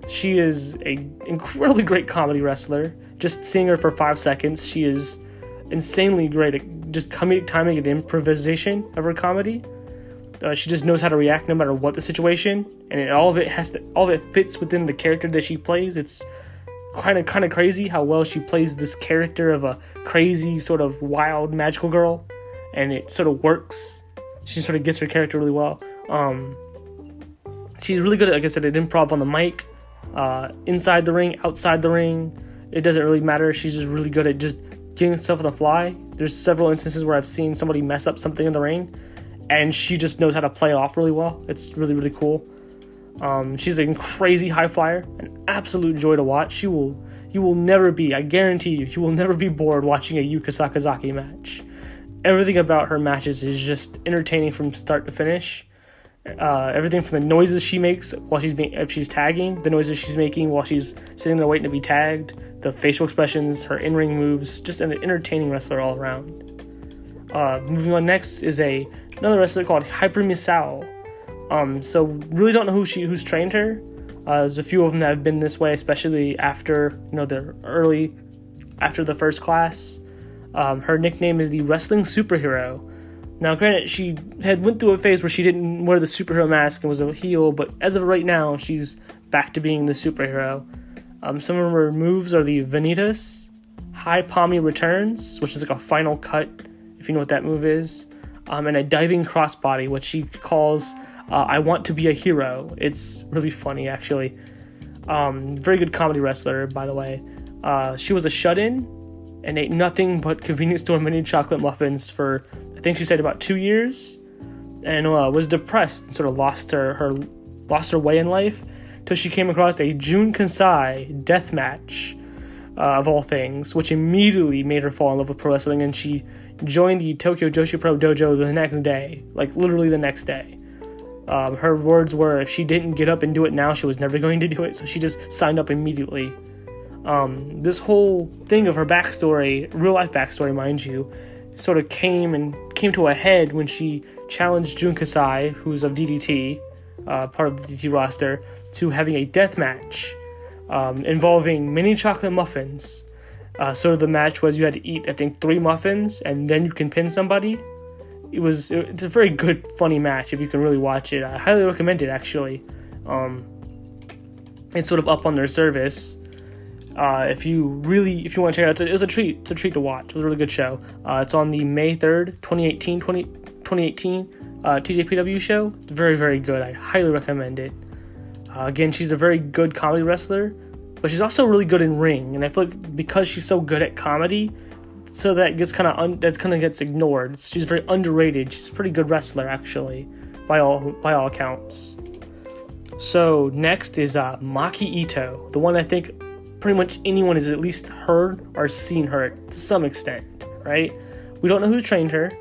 She 0.08 0.40
is 0.40 0.76
a 0.86 0.94
incredibly 1.28 1.84
great 1.84 2.08
comedy 2.08 2.42
wrestler. 2.42 2.96
Just 3.20 3.46
seeing 3.46 3.68
her 3.68 3.78
for 3.78 3.92
five 3.92 4.18
seconds, 4.18 4.66
she 4.66 4.84
is 4.84 5.20
insanely 5.72 6.28
great 6.28 6.56
at 6.56 6.92
just 6.92 7.12
comedic 7.12 7.46
timing 7.46 7.78
and 7.78 7.86
improvisation 7.86 8.84
of 8.96 9.04
her 9.04 9.14
comedy. 9.14 9.64
Uh, 10.42 10.56
she 10.56 10.70
just 10.70 10.86
knows 10.86 11.02
how 11.02 11.10
to 11.10 11.18
react 11.18 11.50
no 11.50 11.54
matter 11.54 11.74
what 11.74 11.94
the 11.94 12.02
situation, 12.02 12.66
and 12.90 13.00
it, 13.00 13.12
all 13.12 13.30
of 13.30 13.38
it 13.38 13.48
has 13.48 13.72
to, 13.72 13.84
all 13.94 14.06
of 14.06 14.10
it 14.10 14.34
fits 14.34 14.60
within 14.60 14.86
the 14.86 14.94
character 14.94 15.28
that 15.28 15.44
she 15.44 15.58
plays. 15.58 15.98
It's 15.98 16.24
kind 16.96 17.18
of 17.18 17.26
kind 17.26 17.44
of 17.44 17.52
crazy 17.52 17.88
how 17.88 18.04
well 18.04 18.24
she 18.24 18.40
plays 18.40 18.76
this 18.78 18.96
character 18.96 19.52
of 19.52 19.64
a 19.64 19.78
crazy 20.06 20.58
sort 20.58 20.80
of 20.80 21.02
wild 21.02 21.54
magical 21.54 21.90
girl, 21.90 22.26
and 22.74 22.94
it 22.94 23.12
sort 23.12 23.28
of 23.28 23.44
works. 23.44 24.02
She 24.46 24.62
sort 24.62 24.78
of 24.78 24.84
gets 24.84 24.98
her 25.00 25.08
character 25.08 25.38
really 25.38 25.52
well. 25.52 25.82
Um, 26.08 26.56
she's 27.82 28.00
really 28.00 28.16
good 28.16 28.30
at, 28.30 28.36
like 28.36 28.46
I 28.46 28.48
said, 28.48 28.64
at 28.64 28.74
improv 28.74 29.12
on 29.12 29.20
the 29.20 29.26
mic, 29.26 29.66
uh, 30.16 30.50
inside 30.66 31.04
the 31.04 31.14
ring, 31.14 31.38
outside 31.44 31.82
the 31.82 31.90
ring. 31.90 32.32
It 32.72 32.82
doesn't 32.82 33.04
really 33.04 33.22
matter. 33.22 33.54
She's 33.54 33.76
just 33.76 33.88
really 33.88 34.10
good 34.10 34.28
at 34.28 34.38
just 34.38 34.58
getting 34.96 35.18
stuff 35.18 35.40
on 35.40 35.44
the 35.44 35.52
fly. 35.52 35.96
There's 36.16 36.36
several 36.36 36.70
instances 36.70 37.06
where 37.06 37.16
I've 37.16 37.28
seen 37.28 37.54
somebody 37.54 37.82
mess 37.82 38.08
up 38.08 38.20
something 38.20 38.46
in 38.46 38.54
the 38.54 38.60
ring, 38.60 38.94
and 39.50 39.74
she 39.74 39.98
just 39.98 40.20
knows 40.20 40.34
how 40.34 40.42
to 40.42 40.50
play 40.50 40.72
it 40.72 40.76
off 40.76 40.98
really 40.98 41.12
well. 41.12 41.44
It's 41.48 41.78
really 41.78 41.94
really 41.94 42.12
cool. 42.12 42.46
Um, 43.22 43.58
she's 43.58 43.80
a 43.80 43.94
crazy 43.96 44.48
high 44.48 44.68
flyer, 44.68 45.00
an 45.20 45.44
absolute 45.48 45.98
joy 45.98 46.16
to 46.16 46.24
watch. 46.24 46.54
She 46.54 46.68
will, 46.68 47.02
you 47.32 47.42
will 47.42 47.56
never 47.56 47.92
be, 47.92 48.14
I 48.14 48.22
guarantee 48.22 48.72
you, 48.72 48.86
you 48.86 49.02
will 49.02 49.12
never 49.12 49.34
be 49.34 49.50
bored 49.50 49.84
watching 49.84 50.18
a 50.18 50.22
Yuka 50.22 50.48
Sakazaki 50.48 51.14
match. 51.14 51.62
Everything 52.24 52.58
about 52.58 52.88
her 52.88 53.00
matches 53.00 53.44
is 53.44 53.60
just 53.60 53.98
entertaining 54.06 54.52
from 54.52 54.74
start 54.74 55.06
to 55.06 55.12
finish. 55.12 55.68
Uh, 56.26 56.72
everything 56.76 57.02
from 57.02 57.20
the 57.20 57.26
noises 57.26 57.64
she 57.64 57.80
makes 57.80 58.14
while 58.14 58.42
she's 58.42 58.54
being, 58.54 58.74
if 58.74 58.92
she's 58.92 59.08
tagging, 59.08 59.62
the 59.62 59.70
noises 59.70 59.98
she's 59.98 60.18
making 60.18 60.50
while 60.50 60.64
she's 60.64 60.94
sitting 61.16 61.38
there 61.38 61.48
waiting 61.48 61.64
to 61.64 61.70
be 61.70 61.80
tagged, 61.80 62.38
the 62.62 62.72
facial 62.72 63.06
expressions, 63.06 63.64
her 63.64 63.78
in-ring 63.78 64.18
moves, 64.18 64.60
just 64.60 64.82
an 64.82 64.92
entertaining 64.92 65.50
wrestler 65.50 65.80
all 65.80 65.96
around. 65.96 66.50
Uh, 67.34 67.62
moving 67.70 67.94
on 67.94 68.06
next 68.06 68.44
is 68.44 68.60
a 68.60 68.88
another 69.18 69.40
wrestler 69.40 69.64
called 69.64 69.86
Hyper 69.86 70.24
Misao. 70.24 70.88
Um, 71.52 71.82
so 71.82 72.06
really 72.30 72.52
don't 72.52 72.66
know 72.66 72.74
who 72.74 72.86
she 72.86 73.02
who's 73.02 73.24
trained 73.24 73.54
her. 73.54 73.82
Uh, 74.28 74.42
there's 74.42 74.58
a 74.58 74.64
few 74.64 74.84
of 74.84 74.92
them 74.92 75.00
that 75.00 75.10
have 75.10 75.24
been 75.24 75.40
this 75.40 75.60
way, 75.60 75.74
especially 75.74 76.38
after 76.40 77.00
you 77.12 77.18
know 77.18 77.26
the 77.26 77.56
early 77.64 78.14
after 78.80 79.04
the 79.04 79.16
first 79.16 79.42
class. 79.42 80.00
Um, 80.56 80.82
her 80.82 80.98
nickname 80.98 81.40
is 81.40 81.50
the 81.50 81.62
wrestling 81.62 82.04
superhero. 82.04 82.86
Now, 83.42 83.56
granted, 83.56 83.90
she 83.90 84.18
had 84.44 84.64
went 84.64 84.80
through 84.80 84.92
a 84.92 84.98
phase 84.98 85.24
where 85.24 85.30
she 85.30 85.44
didn't 85.44 85.86
wear 85.86 86.00
the 86.00 86.06
superhero 86.06 86.48
mask 86.48 86.84
and 86.84 86.90
was 86.90 87.00
a 87.00 87.14
heel, 87.14 87.52
but 87.52 87.74
as 87.80 87.96
of 87.96 88.04
right 88.04 88.26
now, 88.26 88.58
she's 88.58 88.98
back 89.30 89.54
to 89.54 89.62
being 89.62 89.86
the 89.86 89.94
superhero. 89.94 90.66
Um, 91.24 91.40
some 91.40 91.56
of 91.56 91.72
her 91.72 91.92
moves 91.92 92.34
are 92.34 92.44
the 92.44 92.64
Vanitas, 92.66 93.50
High 93.94 94.22
Palmy 94.22 94.60
Returns, 94.60 95.40
which 95.40 95.56
is 95.56 95.62
like 95.62 95.78
a 95.78 95.80
final 95.80 96.18
cut, 96.18 96.50
if 97.00 97.08
you 97.08 97.14
know 97.14 97.20
what 97.20 97.30
that 97.30 97.44
move 97.44 97.64
is, 97.64 98.08
um, 98.48 98.68
and 98.68 98.76
a 98.76 98.84
diving 98.84 99.24
crossbody, 99.26 99.88
which 99.88 100.04
she 100.04 100.24
calls 100.24 100.94
uh, 101.32 101.46
I 101.48 101.60
Want 101.60 101.86
to 101.86 101.94
Be 101.94 102.08
a 102.08 102.14
Hero. 102.14 102.74
It's 102.78 103.24
really 103.30 103.52
funny, 103.52 103.88
actually. 103.88 104.38
Um, 105.08 105.58
very 105.58 105.78
good 105.78 105.94
comedy 105.94 106.20
wrestler, 106.20 106.68
by 106.68 106.86
the 106.86 106.94
way. 106.94 107.22
Uh, 107.64 107.96
she 107.98 108.14
was 108.14 108.26
a 108.26 108.30
shut 108.30 108.58
in 108.58 108.88
and 109.44 109.58
ate 109.58 109.72
nothing 109.72 110.22
but 110.22 110.42
convenience 110.42 110.82
store 110.82 111.00
mini 111.00 111.24
chocolate 111.24 111.62
muffins 111.62 112.10
for, 112.10 112.46
I 112.80 112.82
think 112.82 112.98
she 112.98 113.04
said, 113.04 113.20
about 113.20 113.42
two 113.42 113.58
years, 113.58 114.20
and 114.84 115.06
uh, 115.06 115.30
was 115.34 115.48
depressed 115.48 116.06
and 116.06 116.16
sort 116.16 116.30
of 116.30 116.38
lost 116.38 116.72
her, 116.72 116.94
her 116.94 117.12
lost 117.68 117.92
her 117.92 118.00
way 118.00 118.18
in 118.18 118.28
life 118.28 118.64
till 119.06 119.18
she 119.18 119.30
came 119.30 119.50
across 119.50 119.82
a 119.82 119.92
Jun 119.92 120.32
Kasai 120.32 121.12
death 121.24 121.52
match. 121.52 122.16
Uh, 122.78 122.98
of 122.98 123.10
all 123.10 123.22
things, 123.22 123.76
which 123.76 123.92
immediately 123.92 124.64
made 124.64 124.84
her 124.84 124.92
fall 124.92 125.12
in 125.12 125.18
love 125.18 125.28
with 125.28 125.38
pro 125.38 125.52
wrestling, 125.52 125.82
and 125.82 125.94
she 125.94 126.24
joined 126.64 127.02
the 127.02 127.14
Tokyo 127.14 127.50
Joshi 127.50 127.78
Pro 127.78 127.98
Dojo 127.98 128.38
the 128.38 128.54
next 128.54 128.84
day, 128.84 129.22
like 129.34 129.54
literally 129.58 129.90
the 129.90 129.98
next 129.98 130.24
day. 130.24 130.58
Um, 131.28 131.58
her 131.58 131.76
words 131.76 132.16
were 132.16 132.40
if 132.40 132.48
she 132.48 132.64
didn't 132.64 132.94
get 132.94 133.10
up 133.10 133.22
and 133.22 133.36
do 133.36 133.44
it 133.44 133.52
now, 133.52 133.74
she 133.74 133.86
was 133.86 134.00
never 134.00 134.18
going 134.26 134.40
to 134.40 134.48
do 134.48 134.64
it, 134.64 134.78
so 134.78 134.86
she 134.86 134.98
just 134.98 135.20
signed 135.30 135.60
up 135.60 135.70
immediately. 135.70 136.32
Um, 137.04 137.62
this 137.62 137.80
whole 137.80 138.32
thing 138.46 138.68
of 138.68 138.76
her 138.76 138.86
backstory, 138.86 139.70
real 139.74 139.94
life 139.94 140.14
backstory, 140.14 140.56
mind 140.56 140.86
you, 140.86 141.12
sort 141.56 141.78
of 141.78 141.90
came 141.90 142.34
and 142.34 142.56
came 142.76 142.92
to 142.94 143.08
a 143.08 143.14
head 143.14 143.54
when 143.54 143.68
she 143.68 144.04
challenged 144.28 144.78
Jun 144.78 144.96
Kasai, 144.96 145.50
who's 145.50 145.84
of 145.84 145.94
DDT, 145.94 146.60
uh, 147.08 147.28
part 147.28 147.48
of 147.50 147.58
the 147.62 147.74
DDT 147.74 147.92
roster, 147.92 148.42
to 148.74 148.90
having 148.90 149.16
a 149.16 149.26
death 149.26 149.58
match 149.58 150.16
um, 150.70 151.04
involving 151.06 151.74
mini 151.74 151.96
chocolate 151.96 152.32
muffins. 152.32 153.04
Uh, 153.58 153.74
so 153.74 153.96
the 153.96 154.08
match 154.08 154.42
was 154.42 154.58
you 154.58 154.64
had 154.64 154.76
to 154.76 154.88
eat, 154.88 155.10
I 155.10 155.14
think, 155.14 155.42
three 155.42 155.60
muffins, 155.60 156.22
and 156.22 156.50
then 156.50 156.64
you 156.64 156.72
can 156.72 156.90
pin 156.90 157.10
somebody. 157.10 157.60
It 158.32 158.40
was 158.40 158.70
it's 158.72 159.04
a 159.04 159.10
very 159.10 159.30
good 159.30 159.68
funny 159.78 159.98
match 160.00 160.34
if 160.34 160.40
you 160.40 160.48
can 160.48 160.62
really 160.62 160.78
watch 160.78 161.14
it. 161.14 161.24
I 161.24 161.38
highly 161.38 161.64
recommend 161.64 162.02
it 162.02 162.10
actually. 162.10 162.64
Um, 163.08 163.44
it's 164.76 164.88
sort 164.88 165.00
of 165.00 165.10
up 165.10 165.26
on 165.26 165.34
their 165.34 165.48
service 165.48 166.20
uh, 167.00 167.26
if 167.30 167.46
you 167.46 167.68
really 167.68 168.26
if 168.26 168.36
you 168.36 168.44
want 168.44 168.54
to 168.54 168.62
check 168.62 168.70
it 168.70 168.82
out 168.82 168.88
it 168.88 168.92
was 168.92 169.02
a 169.02 169.08
treat 169.08 169.38
it's 169.38 169.52
a 169.52 169.56
treat 169.56 169.74
to 169.74 169.80
watch 169.80 170.06
it 170.06 170.16
was 170.16 170.24
a 170.24 170.26
really 170.26 170.38
good 170.38 170.52
show 170.52 170.80
uh, 171.06 171.24
it's 171.26 171.34
on 171.34 171.50
the 171.50 171.64
may 171.64 171.96
3rd 171.96 172.40
2018 172.42 173.00
20, 173.00 173.24
2018 173.24 174.62
uh, 174.64 174.70
tjpw 174.76 175.40
show 175.40 175.74
it's 175.82 175.92
very 175.92 176.16
very 176.18 176.40
good 176.40 176.62
i 176.62 176.74
highly 176.74 177.10
recommend 177.10 177.60
it 177.60 177.72
uh, 178.56 178.66
again 178.66 178.92
she's 178.92 179.12
a 179.12 179.18
very 179.18 179.40
good 179.40 179.74
comedy 179.74 180.04
wrestler 180.04 180.50
but 181.02 181.10
she's 181.10 181.22
also 181.22 181.46
really 181.46 181.66
good 181.66 181.82
in 181.82 181.98
ring 181.98 182.36
and 182.36 182.44
i 182.44 182.50
feel 182.50 182.66
like 182.66 182.96
because 182.96 183.28
she's 183.28 183.46
so 183.46 183.62
good 183.62 183.82
at 183.82 183.96
comedy 183.96 184.52
so 185.20 185.34
that 185.34 185.58
gets 185.58 185.72
kind 185.72 185.88
of 185.88 185.98
un- 186.00 186.20
that 186.20 186.38
kind 186.40 186.54
of 186.56 186.62
gets 186.62 186.82
ignored. 186.82 187.40
She's 187.40 187.66
very 187.66 187.84
underrated. 187.90 188.54
She's 188.54 188.70
a 188.70 188.72
pretty 188.72 188.92
good 188.92 189.10
wrestler, 189.10 189.48
actually, 189.48 190.08
by 190.48 190.60
all 190.60 190.80
by 191.02 191.14
all 191.14 191.28
accounts. 191.28 191.98
So 193.00 193.50
next 193.54 193.98
is 193.98 194.16
uh, 194.16 194.38
Maki 194.38 194.84
Ito, 194.84 195.50
the 195.52 195.60
one 195.60 195.76
I 195.76 195.84
think 195.84 196.12
pretty 196.60 196.78
much 196.78 197.00
anyone 197.06 197.36
has 197.36 197.50
at 197.50 197.60
least 197.60 197.88
heard 197.88 198.46
or 198.56 198.68
seen 198.68 199.08
her 199.08 199.30
to 199.30 199.58
some 199.58 199.86
extent, 199.86 200.44
right? 200.64 200.94
We 201.42 201.50
don't 201.50 201.62
know 201.62 201.68
who 201.68 201.82
trained 201.82 202.12
her, 202.12 202.32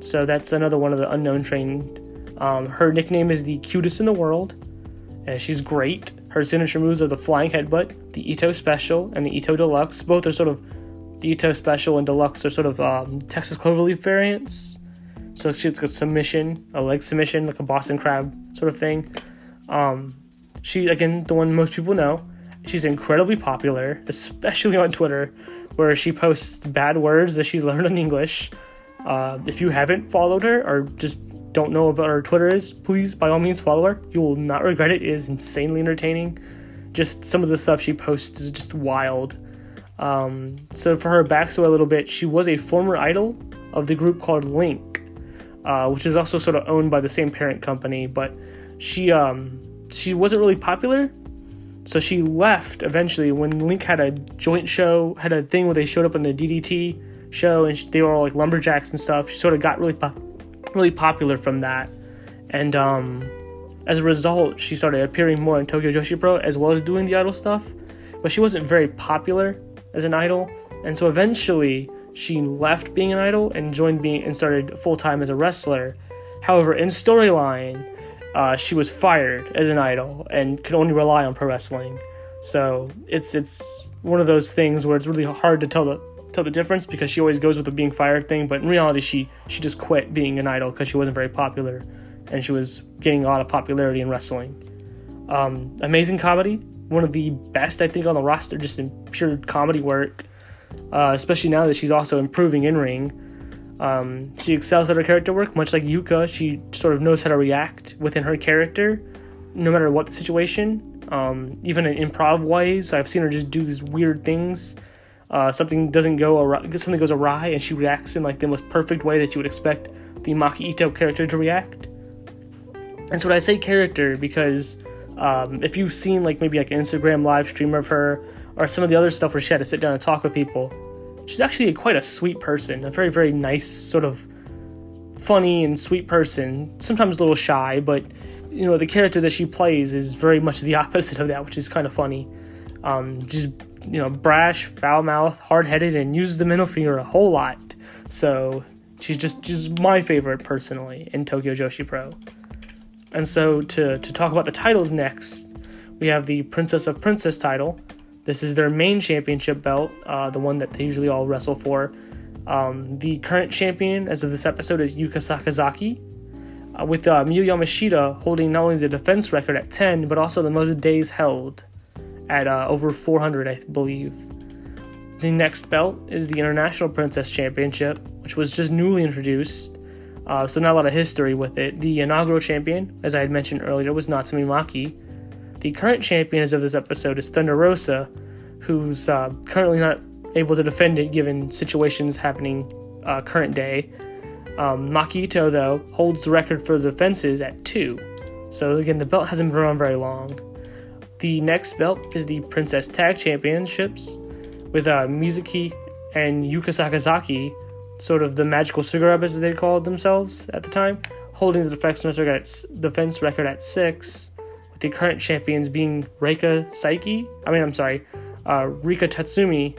so 0.00 0.24
that's 0.24 0.52
another 0.52 0.78
one 0.78 0.92
of 0.92 0.98
the 0.98 1.10
unknown 1.10 1.42
trained. 1.42 2.00
Um, 2.38 2.66
her 2.66 2.92
nickname 2.92 3.30
is 3.30 3.44
the 3.44 3.58
cutest 3.58 4.00
in 4.00 4.06
the 4.06 4.12
world, 4.12 4.54
and 5.26 5.40
she's 5.40 5.60
great. 5.60 6.12
Her 6.28 6.42
signature 6.42 6.80
moves 6.80 7.02
are 7.02 7.08
the 7.08 7.16
flying 7.16 7.50
headbutt, 7.50 8.12
the 8.14 8.30
Ito 8.32 8.52
special, 8.52 9.12
and 9.14 9.24
the 9.24 9.36
Ito 9.36 9.56
deluxe. 9.56 10.02
Both 10.02 10.26
are 10.26 10.32
sort 10.32 10.48
of 10.48 10.60
the 11.22 11.30
Ito 11.30 11.52
Special 11.52 11.98
and 11.98 12.06
Deluxe 12.06 12.44
are 12.44 12.50
sort 12.50 12.66
of 12.66 12.80
um, 12.80 13.20
Texas 13.20 13.56
Cloverleaf 13.56 13.98
variants. 13.98 14.80
So 15.34 15.48
it's 15.48 15.64
like 15.64 15.80
a 15.80 15.88
submission, 15.88 16.66
a 16.74 16.82
leg 16.82 17.00
submission, 17.02 17.46
like 17.46 17.60
a 17.60 17.62
Boston 17.62 17.96
Crab 17.96 18.34
sort 18.56 18.68
of 18.68 18.76
thing. 18.76 19.14
Um, 19.68 20.16
she, 20.62 20.88
again, 20.88 21.22
the 21.24 21.34
one 21.34 21.54
most 21.54 21.72
people 21.72 21.94
know. 21.94 22.26
She's 22.66 22.84
incredibly 22.84 23.36
popular, 23.36 24.02
especially 24.06 24.76
on 24.76 24.92
Twitter, 24.92 25.34
where 25.76 25.94
she 25.96 26.12
posts 26.12 26.60
bad 26.60 26.96
words 26.96 27.36
that 27.36 27.44
she's 27.44 27.64
learned 27.70 27.86
in 27.86 27.98
English. 27.98 28.50
Uh, 29.04 29.38
if 29.46 29.60
you 29.60 29.70
haven't 29.70 30.10
followed 30.10 30.44
her 30.44 30.62
or 30.62 30.82
just 30.96 31.20
don't 31.52 31.72
know 31.72 31.88
about 31.88 32.06
her 32.06 32.22
Twitter 32.22 32.54
is, 32.54 32.72
please 32.72 33.14
by 33.14 33.28
all 33.28 33.38
means 33.38 33.60
follow 33.60 33.84
her. 33.84 34.00
You 34.10 34.20
will 34.20 34.36
not 34.36 34.62
regret 34.62 34.90
it. 34.90 35.02
It 35.02 35.08
is 35.08 35.28
insanely 35.28 35.80
entertaining. 35.80 36.38
Just 36.92 37.24
some 37.24 37.42
of 37.42 37.48
the 37.48 37.56
stuff 37.56 37.80
she 37.80 37.92
posts 37.92 38.40
is 38.40 38.52
just 38.52 38.74
wild. 38.74 39.36
Um, 39.98 40.56
so 40.74 40.96
for 40.96 41.10
her 41.10 41.24
backstory 41.24 41.66
a 41.66 41.68
little 41.68 41.86
bit, 41.86 42.08
she 42.08 42.26
was 42.26 42.48
a 42.48 42.56
former 42.56 42.96
idol 42.96 43.36
of 43.72 43.86
the 43.86 43.94
group 43.94 44.20
called 44.20 44.44
Link, 44.44 45.02
uh, 45.64 45.88
which 45.90 46.06
is 46.06 46.16
also 46.16 46.38
sort 46.38 46.56
of 46.56 46.68
owned 46.68 46.90
by 46.90 47.00
the 47.00 47.08
same 47.08 47.30
parent 47.30 47.62
company. 47.62 48.06
But 48.06 48.32
she 48.78 49.10
um, 49.10 49.88
she 49.90 50.14
wasn't 50.14 50.40
really 50.40 50.56
popular, 50.56 51.10
so 51.84 51.98
she 51.98 52.22
left 52.22 52.82
eventually 52.82 53.32
when 53.32 53.58
Link 53.58 53.82
had 53.82 54.00
a 54.00 54.10
joint 54.10 54.68
show, 54.68 55.14
had 55.18 55.32
a 55.32 55.42
thing 55.42 55.66
where 55.66 55.74
they 55.74 55.84
showed 55.84 56.04
up 56.04 56.14
in 56.14 56.22
the 56.22 56.32
DDT 56.32 57.32
show 57.34 57.64
and 57.64 57.76
they 57.92 58.02
were 58.02 58.12
all 58.12 58.22
like 58.22 58.34
lumberjacks 58.34 58.90
and 58.90 59.00
stuff. 59.00 59.30
She 59.30 59.36
sort 59.36 59.54
of 59.54 59.60
got 59.60 59.78
really 59.78 59.94
po- 59.94 60.14
really 60.74 60.90
popular 60.90 61.36
from 61.36 61.60
that, 61.60 61.90
and 62.50 62.76
um, 62.76 63.28
as 63.86 63.98
a 63.98 64.02
result, 64.02 64.60
she 64.60 64.76
started 64.76 65.02
appearing 65.02 65.40
more 65.40 65.58
in 65.58 65.66
Tokyo 65.66 65.90
Joshi 65.90 66.18
Pro 66.18 66.36
as 66.36 66.56
well 66.56 66.70
as 66.72 66.82
doing 66.82 67.04
the 67.04 67.16
idol 67.16 67.32
stuff. 67.32 67.72
But 68.22 68.30
she 68.30 68.40
wasn't 68.40 68.66
very 68.66 68.86
popular 68.86 69.60
as 69.94 70.04
an 70.04 70.14
idol, 70.14 70.48
and 70.84 70.96
so 70.96 71.08
eventually 71.08 71.90
she 72.14 72.40
left 72.40 72.94
being 72.94 73.12
an 73.12 73.18
idol 73.18 73.50
and 73.54 73.74
joined 73.74 74.02
being 74.02 74.22
and 74.22 74.36
started 74.36 74.78
full 74.78 74.96
time 74.96 75.22
as 75.22 75.30
a 75.30 75.34
wrestler. 75.34 75.96
However, 76.42 76.74
in 76.74 76.88
storyline, 76.88 77.91
uh, 78.34 78.56
she 78.56 78.74
was 78.74 78.90
fired 78.90 79.54
as 79.54 79.68
an 79.68 79.78
idol 79.78 80.26
and 80.30 80.62
could 80.62 80.74
only 80.74 80.92
rely 80.92 81.24
on 81.24 81.34
pro 81.34 81.48
wrestling. 81.48 81.98
So 82.40 82.90
it's 83.06 83.34
it's 83.34 83.86
one 84.02 84.20
of 84.20 84.26
those 84.26 84.52
things 84.52 84.84
where 84.84 84.96
it's 84.96 85.06
really 85.06 85.24
hard 85.24 85.60
to 85.60 85.66
tell 85.66 85.84
the 85.84 86.00
tell 86.32 86.44
the 86.44 86.50
difference 86.50 86.86
because 86.86 87.10
she 87.10 87.20
always 87.20 87.38
goes 87.38 87.56
with 87.56 87.66
the 87.66 87.72
being 87.72 87.92
fired 87.92 88.28
thing, 88.28 88.46
but 88.46 88.62
in 88.62 88.68
reality, 88.68 89.00
she 89.00 89.28
she 89.48 89.60
just 89.60 89.78
quit 89.78 90.12
being 90.12 90.38
an 90.38 90.46
idol 90.46 90.70
because 90.70 90.88
she 90.88 90.96
wasn't 90.96 91.14
very 91.14 91.28
popular, 91.28 91.82
and 92.30 92.44
she 92.44 92.52
was 92.52 92.82
getting 93.00 93.24
a 93.24 93.28
lot 93.28 93.40
of 93.40 93.48
popularity 93.48 94.00
in 94.00 94.08
wrestling. 94.08 94.56
Um, 95.28 95.76
amazing 95.82 96.18
comedy, 96.18 96.56
one 96.88 97.04
of 97.04 97.12
the 97.12 97.30
best 97.30 97.80
I 97.80 97.88
think 97.88 98.06
on 98.06 98.14
the 98.14 98.22
roster, 98.22 98.58
just 98.58 98.78
in 98.78 98.90
pure 99.10 99.36
comedy 99.38 99.80
work. 99.80 100.24
Uh, 100.90 101.12
especially 101.14 101.50
now 101.50 101.66
that 101.66 101.74
she's 101.74 101.90
also 101.90 102.18
improving 102.18 102.64
in 102.64 102.76
ring. 102.76 103.12
Um, 103.82 104.36
she 104.38 104.54
excels 104.54 104.88
at 104.90 104.96
her 104.96 105.02
character 105.02 105.32
work, 105.32 105.56
much 105.56 105.72
like 105.72 105.82
Yuka. 105.82 106.28
She 106.28 106.60
sort 106.70 106.94
of 106.94 107.02
knows 107.02 107.24
how 107.24 107.30
to 107.30 107.36
react 107.36 107.96
within 107.98 108.22
her 108.22 108.36
character, 108.36 109.02
no 109.56 109.72
matter 109.72 109.90
what 109.90 110.06
the 110.06 110.12
situation. 110.12 111.02
Um, 111.08 111.58
even 111.64 111.84
in 111.86 112.08
improv 112.08 112.44
ways, 112.44 112.92
I've 112.92 113.08
seen 113.08 113.22
her 113.22 113.28
just 113.28 113.50
do 113.50 113.64
these 113.64 113.82
weird 113.82 114.24
things. 114.24 114.76
Uh, 115.32 115.50
something 115.50 115.90
doesn't 115.90 116.16
go 116.16 116.38
awry, 116.40 116.62
something 116.76 117.00
goes 117.00 117.10
awry, 117.10 117.48
and 117.48 117.60
she 117.60 117.74
reacts 117.74 118.14
in 118.14 118.22
like 118.22 118.38
the 118.38 118.46
most 118.46 118.68
perfect 118.68 119.04
way 119.04 119.18
that 119.18 119.34
you 119.34 119.40
would 119.40 119.46
expect 119.46 119.88
the 120.22 120.32
Maki 120.32 120.68
Ito 120.68 120.92
character 120.92 121.26
to 121.26 121.36
react. 121.36 121.86
And 123.10 123.20
so, 123.20 123.28
when 123.28 123.34
I 123.34 123.40
say 123.40 123.58
character, 123.58 124.16
because 124.16 124.78
um, 125.18 125.60
if 125.64 125.76
you've 125.76 125.92
seen 125.92 126.22
like 126.22 126.40
maybe 126.40 126.56
like 126.56 126.70
an 126.70 126.80
Instagram 126.80 127.24
live 127.24 127.48
stream 127.48 127.74
of 127.74 127.88
her 127.88 128.22
or 128.54 128.68
some 128.68 128.84
of 128.84 128.90
the 128.90 128.96
other 128.96 129.10
stuff 129.10 129.34
where 129.34 129.40
she 129.40 129.52
had 129.52 129.58
to 129.58 129.64
sit 129.64 129.80
down 129.80 129.92
and 129.92 130.00
talk 130.00 130.22
with 130.22 130.32
people, 130.32 130.72
she's 131.26 131.40
actually 131.40 131.72
quite 131.72 131.96
a 131.96 132.02
sweet 132.02 132.40
person, 132.40 132.84
a 132.84 132.90
very 132.90 133.10
very 133.10 133.32
nice 133.32 133.66
sort 133.66 134.04
of 134.04 134.24
funny 135.18 135.64
and 135.64 135.78
sweet 135.78 136.08
person. 136.08 136.78
Sometimes 136.80 137.16
a 137.16 137.20
little 137.20 137.34
shy, 137.34 137.80
but 137.80 138.04
you 138.50 138.66
know 138.66 138.76
the 138.76 138.86
character 138.86 139.20
that 139.20 139.30
she 139.30 139.46
plays 139.46 139.94
is 139.94 140.14
very 140.14 140.40
much 140.40 140.60
the 140.60 140.74
opposite 140.82 141.18
of 141.18 141.28
that, 141.28 141.44
which 141.44 141.58
is 141.58 141.68
kind 141.68 141.86
of 141.86 141.92
funny. 141.92 142.28
Um, 142.84 143.24
just 143.26 143.48
you 143.88 143.98
know, 143.98 144.08
brash, 144.08 144.66
foul 144.66 145.02
mouth, 145.02 145.38
hard 145.40 145.66
headed, 145.66 145.96
and 145.96 146.14
uses 146.14 146.38
the 146.38 146.44
middle 146.44 146.66
finger 146.66 146.98
a 146.98 147.04
whole 147.04 147.30
lot. 147.30 147.74
So 148.08 148.64
she's 149.00 149.16
just 149.16 149.44
she's 149.44 149.70
my 149.80 150.00
favorite 150.00 150.44
personally 150.44 151.08
in 151.12 151.24
Tokyo 151.24 151.54
Joshi 151.54 151.86
Pro. 151.86 152.12
And 153.12 153.26
so 153.26 153.62
to 153.62 153.98
to 153.98 154.12
talk 154.12 154.32
about 154.32 154.44
the 154.44 154.52
titles 154.52 154.90
next, 154.90 155.46
we 155.98 156.06
have 156.08 156.26
the 156.26 156.42
Princess 156.42 156.86
of 156.86 157.00
Princess 157.00 157.38
title. 157.38 157.80
This 158.24 158.42
is 158.42 158.54
their 158.54 158.70
main 158.70 159.00
championship 159.00 159.62
belt, 159.62 159.90
uh, 160.06 160.30
the 160.30 160.38
one 160.38 160.58
that 160.58 160.72
they 160.72 160.84
usually 160.84 161.08
all 161.08 161.26
wrestle 161.26 161.54
for. 161.54 161.92
Um, 162.46 162.98
the 162.98 163.18
current 163.18 163.52
champion 163.52 164.08
as 164.08 164.22
of 164.24 164.30
this 164.30 164.46
episode 164.46 164.80
is 164.80 164.96
Yuka 164.96 165.16
Sakazaki, 165.16 166.00
uh, 166.80 166.84
with 166.84 167.06
uh, 167.06 167.24
Miyu 167.24 167.44
Yamashita 167.44 168.22
holding 168.22 168.52
not 168.52 168.62
only 168.62 168.76
the 168.76 168.88
defense 168.88 169.32
record 169.32 169.56
at 169.56 169.70
10, 169.70 170.08
but 170.08 170.18
also 170.18 170.42
the 170.42 170.50
most 170.50 170.80
days 170.80 171.10
held 171.10 171.64
at 172.28 172.46
uh, 172.46 172.66
over 172.68 172.90
400, 172.90 173.48
I 173.48 173.60
believe. 173.70 174.14
The 175.20 175.30
next 175.30 175.70
belt 175.70 175.98
is 176.08 176.26
the 176.26 176.38
International 176.38 176.88
Princess 176.88 177.30
Championship, 177.30 177.98
which 178.22 178.36
was 178.36 178.54
just 178.54 178.72
newly 178.72 179.04
introduced, 179.04 179.78
uh, 180.26 180.46
so 180.46 180.60
not 180.60 180.72
a 180.72 180.74
lot 180.74 180.86
of 180.86 180.92
history 180.92 181.34
with 181.34 181.58
it. 181.58 181.80
The 181.80 182.00
inaugural 182.00 182.40
champion, 182.40 182.98
as 183.02 183.14
I 183.14 183.20
had 183.20 183.30
mentioned 183.30 183.62
earlier, 183.62 183.92
was 183.92 184.08
Natsumi 184.08 184.46
Maki. 184.46 184.96
The 185.62 185.70
current 185.70 186.02
champion 186.02 186.42
as 186.42 186.52
of 186.52 186.60
this 186.60 186.74
episode 186.74 187.20
is 187.20 187.30
Thunder 187.30 187.54
Rosa, 187.54 188.08
who's 188.58 189.08
uh, 189.08 189.32
currently 189.44 189.78
not 189.78 190.00
able 190.34 190.56
to 190.56 190.62
defend 190.64 190.98
it 190.98 191.12
given 191.12 191.52
situations 191.52 192.16
happening 192.16 192.68
uh, 193.06 193.20
current 193.20 193.54
day. 193.54 193.88
Um, 194.58 194.90
Maki 194.90 195.22
Ito, 195.22 195.50
though, 195.50 195.80
holds 195.92 196.24
the 196.24 196.32
record 196.32 196.66
for 196.66 196.78
the 196.78 196.90
defenses 196.90 197.40
at 197.40 197.64
two. 197.64 197.96
So 198.50 198.78
again, 198.78 198.98
the 198.98 199.06
belt 199.06 199.28
hasn't 199.28 199.52
been 199.52 199.58
around 199.60 199.78
very 199.78 199.94
long. 199.94 200.40
The 201.20 201.40
next 201.40 201.78
belt 201.78 202.00
is 202.16 202.26
the 202.26 202.40
Princess 202.40 202.88
Tag 202.88 203.16
Championships, 203.16 204.18
with 204.72 204.88
uh, 204.88 205.06
Mizuki 205.06 205.72
and 206.16 206.44
Yuka 206.44 206.74
Sakazaki, 206.74 207.54
sort 208.00 208.24
of 208.24 208.34
the 208.34 208.44
magical 208.44 208.82
cigarette 208.82 209.22
as 209.22 209.38
they 209.38 209.52
called 209.52 209.84
themselves 209.84 210.48
at 210.48 210.64
the 210.64 210.68
time, 210.68 211.00
holding 211.34 211.62
the 211.62 211.70
defense 211.70 212.04
record 213.22 213.46
at, 213.46 213.62
six, 213.62 214.31
the 214.82 214.90
current 214.90 215.20
champions 215.20 215.68
being 215.68 216.02
Reika 216.20 216.68
Saiki. 216.70 217.26
I 217.46 217.52
mean, 217.52 217.62
I'm 217.62 217.72
sorry, 217.72 218.04
uh, 218.44 218.66
Rika 218.66 219.08
Tatsumi, 219.08 219.78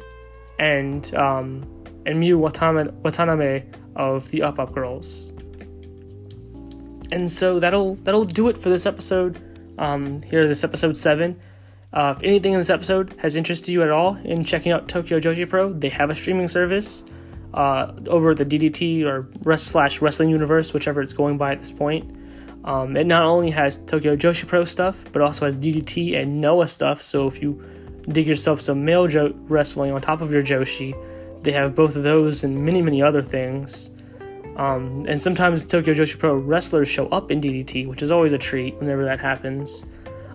and 0.57 1.13
um, 1.13 1.63
and 2.05 2.21
Miyu 2.21 2.39
Watanabe, 2.39 3.63
of 3.95 4.31
the 4.31 4.41
Up 4.41 4.59
Up 4.59 4.73
Girls. 4.73 5.33
And 7.11 7.29
so 7.29 7.59
that'll 7.59 7.95
that'll 7.95 8.25
do 8.25 8.47
it 8.47 8.57
for 8.57 8.69
this 8.69 8.85
episode. 8.85 9.37
Um, 9.77 10.21
here, 10.23 10.47
this 10.47 10.63
episode 10.63 10.97
seven. 10.97 11.39
Uh, 11.91 12.13
if 12.17 12.23
anything 12.23 12.53
in 12.53 12.59
this 12.59 12.71
episode 12.71 13.13
has 13.19 13.35
interested 13.35 13.71
you 13.71 13.83
at 13.83 13.91
all 13.91 14.15
in 14.23 14.43
checking 14.43 14.71
out 14.71 14.87
Tokyo 14.87 15.19
Joshi 15.19 15.47
Pro, 15.47 15.71
they 15.71 15.89
have 15.89 16.09
a 16.09 16.15
streaming 16.15 16.47
service 16.47 17.03
uh, 17.53 17.91
over 18.07 18.33
the 18.33 18.45
DDT 18.45 19.05
or 19.05 19.27
rest 19.43 19.67
slash 19.67 20.01
Wrestling 20.01 20.29
Universe, 20.29 20.73
whichever 20.73 21.01
it's 21.03 21.13
going 21.13 21.37
by 21.37 21.51
at 21.51 21.59
this 21.59 21.71
point. 21.71 22.22
Um, 22.65 22.95
it 22.95 23.05
not 23.05 23.23
only 23.23 23.51
has 23.51 23.77
Tokyo 23.77 24.15
Joshi 24.15 24.47
Pro 24.47 24.63
stuff, 24.65 24.99
but 25.11 25.21
also 25.21 25.45
has 25.45 25.57
DDT 25.57 26.15
and 26.17 26.39
Noah 26.39 26.67
stuff. 26.67 27.03
So 27.03 27.27
if 27.27 27.41
you 27.41 27.61
dig 28.07 28.27
yourself 28.27 28.61
some 28.61 28.85
male 28.85 29.07
jo- 29.07 29.33
wrestling 29.47 29.91
on 29.91 30.01
top 30.01 30.21
of 30.21 30.31
your 30.31 30.43
Joshi, 30.43 30.95
they 31.43 31.51
have 31.51 31.75
both 31.75 31.95
of 31.95 32.03
those 32.03 32.43
and 32.43 32.59
many, 32.59 32.81
many 32.81 33.01
other 33.01 33.21
things. 33.21 33.91
Um, 34.55 35.05
and 35.07 35.21
sometimes 35.21 35.65
Tokyo 35.65 35.93
Joshi 35.93 36.17
Pro 36.17 36.35
wrestlers 36.35 36.87
show 36.87 37.07
up 37.07 37.31
in 37.31 37.41
DDT, 37.41 37.87
which 37.87 38.01
is 38.01 38.11
always 38.11 38.33
a 38.33 38.37
treat 38.37 38.75
whenever 38.75 39.03
that 39.03 39.19
happens. 39.19 39.85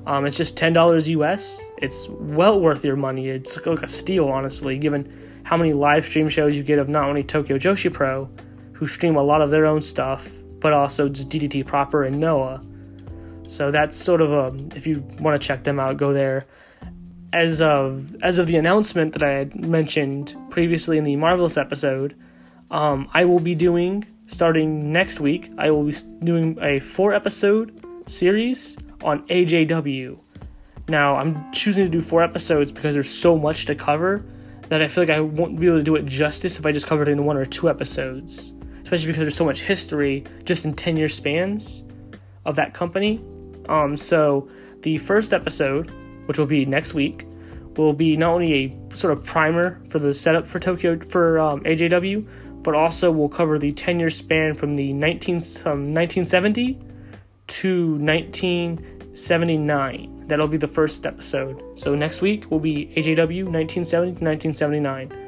Um, 0.06 0.26
it's 0.26 0.36
just 0.36 0.56
ten 0.56 0.72
dollars 0.72 1.08
US. 1.08 1.60
It's 1.78 2.08
well 2.08 2.60
worth 2.60 2.84
your 2.84 2.96
money. 2.96 3.28
It's 3.28 3.56
like 3.64 3.82
a 3.82 3.88
steal, 3.88 4.28
honestly, 4.28 4.78
given 4.78 5.08
how 5.44 5.56
many 5.56 5.72
live 5.72 6.04
stream 6.04 6.28
shows 6.28 6.56
you 6.56 6.62
get 6.62 6.78
of 6.78 6.88
not 6.88 7.08
only 7.08 7.22
Tokyo 7.22 7.58
Joshi 7.58 7.92
Pro, 7.92 8.28
who 8.72 8.86
stream 8.86 9.16
a 9.16 9.22
lot 9.22 9.40
of 9.40 9.50
their 9.50 9.66
own 9.66 9.82
stuff, 9.82 10.28
but 10.60 10.72
also 10.72 11.08
just 11.08 11.30
DDT 11.30 11.66
proper 11.66 12.04
and 12.04 12.18
Noah. 12.18 12.62
So 13.46 13.70
that's 13.70 13.96
sort 13.96 14.20
of 14.20 14.32
a 14.32 14.76
if 14.76 14.86
you 14.86 15.00
want 15.20 15.40
to 15.40 15.46
check 15.46 15.64
them 15.64 15.80
out, 15.80 15.96
go 15.96 16.12
there. 16.12 16.46
As 17.32 17.60
of 17.60 18.16
as 18.22 18.38
of 18.38 18.46
the 18.46 18.56
announcement 18.56 19.12
that 19.14 19.22
I 19.22 19.30
had 19.30 19.54
mentioned 19.54 20.36
previously 20.50 20.98
in 20.98 21.04
the 21.04 21.16
Marvelous 21.16 21.56
episode, 21.56 22.14
um, 22.70 23.08
I 23.12 23.24
will 23.24 23.40
be 23.40 23.54
doing 23.54 24.06
starting 24.26 24.92
next 24.92 25.20
week. 25.20 25.50
I 25.58 25.70
will 25.70 25.84
be 25.84 25.94
doing 26.22 26.58
a 26.60 26.80
four 26.80 27.12
episode 27.12 27.84
series 28.06 28.76
on 29.02 29.26
AJW. 29.28 30.18
Now, 30.88 31.16
I'm 31.16 31.52
choosing 31.52 31.84
to 31.84 31.90
do 31.90 32.00
four 32.00 32.22
episodes 32.22 32.72
because 32.72 32.94
there's 32.94 33.10
so 33.10 33.38
much 33.38 33.66
to 33.66 33.74
cover 33.74 34.24
that 34.68 34.82
I 34.82 34.88
feel 34.88 35.02
like 35.02 35.10
I 35.10 35.20
won't 35.20 35.58
be 35.58 35.66
able 35.66 35.78
to 35.78 35.82
do 35.82 35.96
it 35.96 36.06
justice 36.06 36.58
if 36.58 36.66
I 36.66 36.72
just 36.72 36.86
covered 36.86 37.08
it 37.08 37.12
in 37.12 37.24
one 37.24 37.36
or 37.36 37.44
two 37.44 37.68
episodes. 37.68 38.54
Especially 38.88 39.08
because 39.08 39.20
there's 39.20 39.36
so 39.36 39.44
much 39.44 39.60
history 39.60 40.24
just 40.44 40.64
in 40.64 40.72
10 40.72 40.96
year 40.96 41.10
spans 41.10 41.84
of 42.46 42.56
that 42.56 42.72
company. 42.72 43.22
Um, 43.68 43.98
so, 43.98 44.48
the 44.80 44.96
first 44.96 45.34
episode, 45.34 45.90
which 46.24 46.38
will 46.38 46.46
be 46.46 46.64
next 46.64 46.94
week, 46.94 47.26
will 47.76 47.92
be 47.92 48.16
not 48.16 48.32
only 48.32 48.54
a 48.54 48.74
sort 48.96 49.12
of 49.12 49.22
primer 49.22 49.78
for 49.90 49.98
the 49.98 50.14
setup 50.14 50.48
for 50.48 50.58
Tokyo 50.58 50.98
for 51.10 51.38
um, 51.38 51.60
AJW, 51.64 52.26
but 52.62 52.74
also 52.74 53.12
will 53.12 53.28
cover 53.28 53.58
the 53.58 53.72
10 53.72 54.00
year 54.00 54.08
span 54.08 54.54
from 54.54 54.74
the 54.74 54.94
19, 54.94 55.34
um, 55.66 55.92
1970 55.92 56.78
to 57.48 57.90
1979. 57.96 60.28
That'll 60.28 60.48
be 60.48 60.56
the 60.56 60.66
first 60.66 61.04
episode. 61.04 61.62
So 61.78 61.94
next 61.94 62.22
week 62.22 62.50
will 62.50 62.58
be 62.58 62.86
AJW 62.96 63.44
1970 63.44 64.14
to 64.14 64.24
1979. 64.24 65.27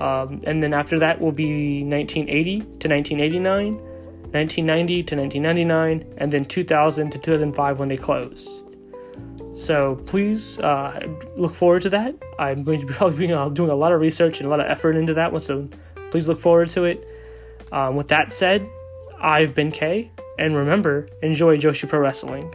Um, 0.00 0.42
and 0.44 0.62
then 0.62 0.72
after 0.72 0.98
that 0.98 1.20
will 1.20 1.32
be 1.32 1.84
1980 1.84 2.60
to 2.60 2.88
1989. 2.88 3.90
1990 4.32 5.02
to 5.02 5.16
1999, 5.16 6.14
and 6.18 6.32
then 6.32 6.44
2000 6.44 7.10
to 7.10 7.18
2005 7.18 7.78
when 7.80 7.88
they 7.88 7.96
closed. 7.96 8.66
So 9.54 9.96
please 10.06 10.58
uh, 10.60 11.00
look 11.36 11.54
forward 11.54 11.82
to 11.82 11.90
that. 11.90 12.14
I'm 12.38 12.62
going 12.62 12.80
to 12.80 12.86
be 12.86 12.92
probably 13.00 13.26
doing 13.26 13.70
a 13.70 13.74
lot 13.74 13.92
of 13.92 14.00
research 14.00 14.38
and 14.38 14.46
a 14.46 14.50
lot 14.50 14.60
of 14.60 14.66
effort 14.66 14.94
into 14.94 15.14
that 15.14 15.32
one, 15.32 15.40
so 15.40 15.68
please 16.10 16.28
look 16.28 16.40
forward 16.40 16.68
to 16.70 16.84
it. 16.84 17.06
Um, 17.72 17.96
with 17.96 18.08
that 18.08 18.30
said, 18.30 18.66
I've 19.20 19.54
been 19.54 19.72
Kay, 19.72 20.12
and 20.38 20.56
remember, 20.56 21.08
enjoy 21.22 21.56
Joshi 21.56 21.88
Pro 21.88 21.98
Wrestling. 21.98 22.54